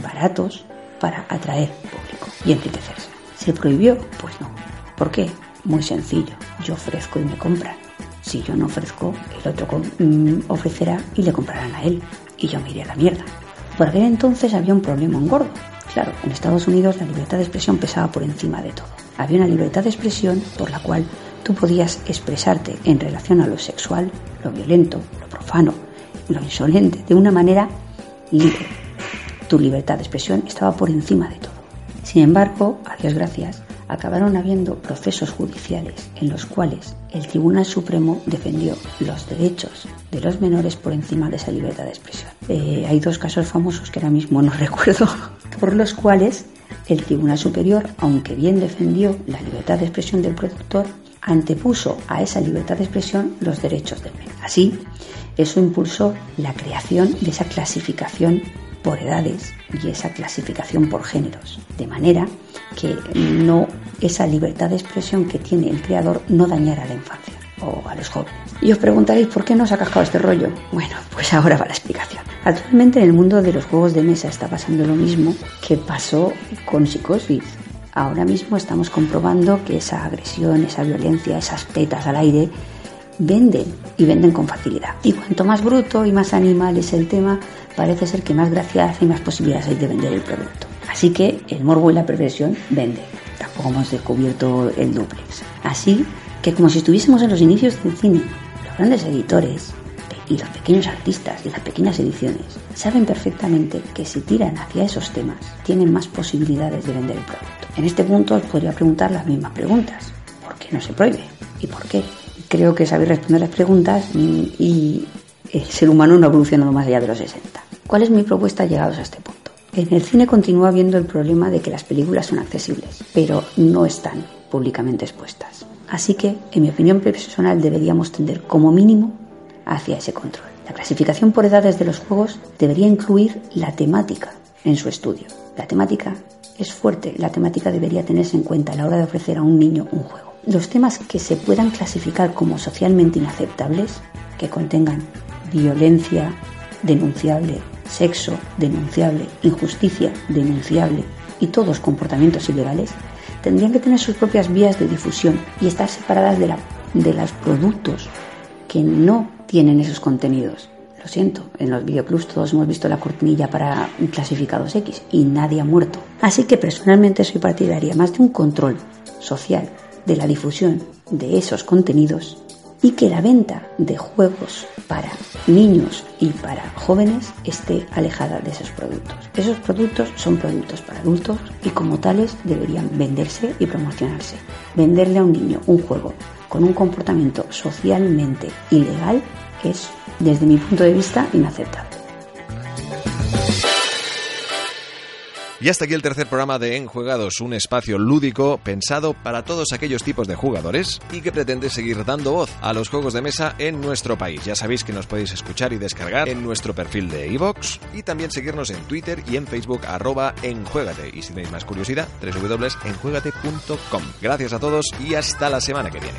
[0.02, 0.64] baratos
[1.00, 3.08] para atraer público y enriquecerse.
[3.36, 3.96] ¿Se prohibió?
[4.20, 4.50] Pues no.
[4.96, 5.30] ¿Por qué?
[5.64, 6.34] Muy sencillo.
[6.64, 7.76] Yo ofrezco y me compran.
[8.22, 12.02] Si yo no ofrezco, el otro mm, ofrecerá y le comprarán a él.
[12.36, 13.24] Y yo me iré a la mierda.
[13.78, 15.48] Por aquel entonces había un problema en gordo.
[15.92, 18.86] Claro, en Estados Unidos la libertad de expresión pesaba por encima de todo.
[19.16, 21.04] Había una libertad de expresión por la cual
[21.42, 24.10] tú podías expresarte en relación a lo sexual,
[24.44, 25.74] lo violento, lo profano,
[26.28, 27.68] lo insolente, de una manera
[28.30, 28.79] libre.
[29.50, 31.50] Tu libertad de expresión estaba por encima de todo.
[32.04, 38.22] Sin embargo, a Dios gracias, acabaron habiendo procesos judiciales en los cuales el Tribunal Supremo
[38.26, 42.30] defendió los derechos de los menores por encima de esa libertad de expresión.
[42.48, 45.08] Eh, hay dos casos famosos que ahora mismo no recuerdo,
[45.58, 46.44] por los cuales
[46.86, 50.86] el Tribunal Superior, aunque bien defendió la libertad de expresión del productor,
[51.22, 54.36] antepuso a esa libertad de expresión los derechos del menor.
[54.44, 54.78] Así,
[55.36, 58.42] eso impulsó la creación de esa clasificación
[58.82, 59.52] por edades
[59.82, 62.26] y esa clasificación por géneros, de manera
[62.76, 63.66] que no
[64.00, 67.94] esa libertad de expresión que tiene el creador no dañara a la infancia o a
[67.94, 68.34] los jóvenes.
[68.62, 70.48] Y os preguntaréis por qué no se ha cascado este rollo.
[70.72, 72.22] Bueno, pues ahora va la explicación.
[72.44, 75.34] Actualmente en el mundo de los juegos de mesa está pasando lo mismo
[75.66, 76.32] que pasó
[76.64, 77.44] con Psicosis.
[77.92, 82.48] Ahora mismo estamos comprobando que esa agresión, esa violencia, esas petas al aire
[83.20, 83.66] venden
[83.96, 84.94] y venden con facilidad.
[85.02, 87.38] Y cuanto más bruto y más animal es el tema,
[87.76, 90.66] parece ser que más gracia hace y más posibilidades hay de vender el producto.
[90.90, 93.02] Así que el morbo y la perversión vende.
[93.38, 95.42] Tampoco hemos descubierto el duplex.
[95.62, 96.04] Así
[96.42, 98.22] que como si estuviésemos en los inicios del cine,
[98.66, 99.72] los grandes editores
[100.28, 105.10] y los pequeños artistas y las pequeñas ediciones saben perfectamente que si tiran hacia esos
[105.10, 107.66] temas tienen más posibilidades de vender el producto.
[107.76, 110.12] En este punto os podría preguntar las mismas preguntas.
[110.44, 111.24] ¿Por qué no se prohíbe?
[111.60, 112.02] ¿Y por qué?
[112.50, 115.06] Creo que sabéis responder las preguntas y
[115.52, 117.62] el ser humano no ha evolucionado más allá de los 60.
[117.86, 119.52] ¿Cuál es mi propuesta llegados a este punto?
[119.72, 123.86] En el cine continúa habiendo el problema de que las películas son accesibles, pero no
[123.86, 125.64] están públicamente expuestas.
[125.88, 129.12] Así que, en mi opinión personal, deberíamos tender como mínimo
[129.64, 130.48] hacia ese control.
[130.66, 134.32] La clasificación por edades de los juegos debería incluir la temática
[134.64, 135.28] en su estudio.
[135.56, 136.16] La temática
[136.58, 139.56] es fuerte, la temática debería tenerse en cuenta a la hora de ofrecer a un
[139.56, 140.29] niño un juego.
[140.46, 144.00] Los temas que se puedan clasificar como socialmente inaceptables,
[144.38, 145.02] que contengan
[145.52, 146.32] violencia
[146.82, 151.04] denunciable, sexo denunciable, injusticia denunciable
[151.40, 152.90] y todos comportamientos ilegales,
[153.42, 156.58] tendrían que tener sus propias vías de difusión y estar separadas de, la,
[156.94, 158.08] de los productos
[158.66, 160.70] que no tienen esos contenidos.
[161.02, 165.60] Lo siento, en los videoclubs todos hemos visto la cortinilla para clasificados X y nadie
[165.60, 165.98] ha muerto.
[166.22, 168.76] Así que personalmente soy partidaria más de un control
[169.18, 169.68] social
[170.06, 172.38] de la difusión de esos contenidos
[172.82, 175.10] y que la venta de juegos para
[175.46, 179.16] niños y para jóvenes esté alejada de esos productos.
[179.36, 184.36] Esos productos son productos para adultos y como tales deberían venderse y promocionarse.
[184.74, 186.14] Venderle a un niño un juego
[186.48, 189.22] con un comportamiento socialmente ilegal
[189.62, 189.88] es,
[190.18, 191.90] desde mi punto de vista, inaceptable.
[195.60, 200.02] Y hasta aquí el tercer programa de Enjuegados, un espacio lúdico pensado para todos aquellos
[200.02, 203.78] tipos de jugadores y que pretende seguir dando voz a los juegos de mesa en
[203.80, 204.42] nuestro país.
[204.44, 208.30] Ya sabéis que nos podéis escuchar y descargar en nuestro perfil de iVoox y también
[208.30, 211.10] seguirnos en Twitter y en Facebook arroba enjuegate.
[211.12, 214.02] Y si tenéis más curiosidad, www.enjuegate.com.
[214.22, 216.18] Gracias a todos y hasta la semana que viene.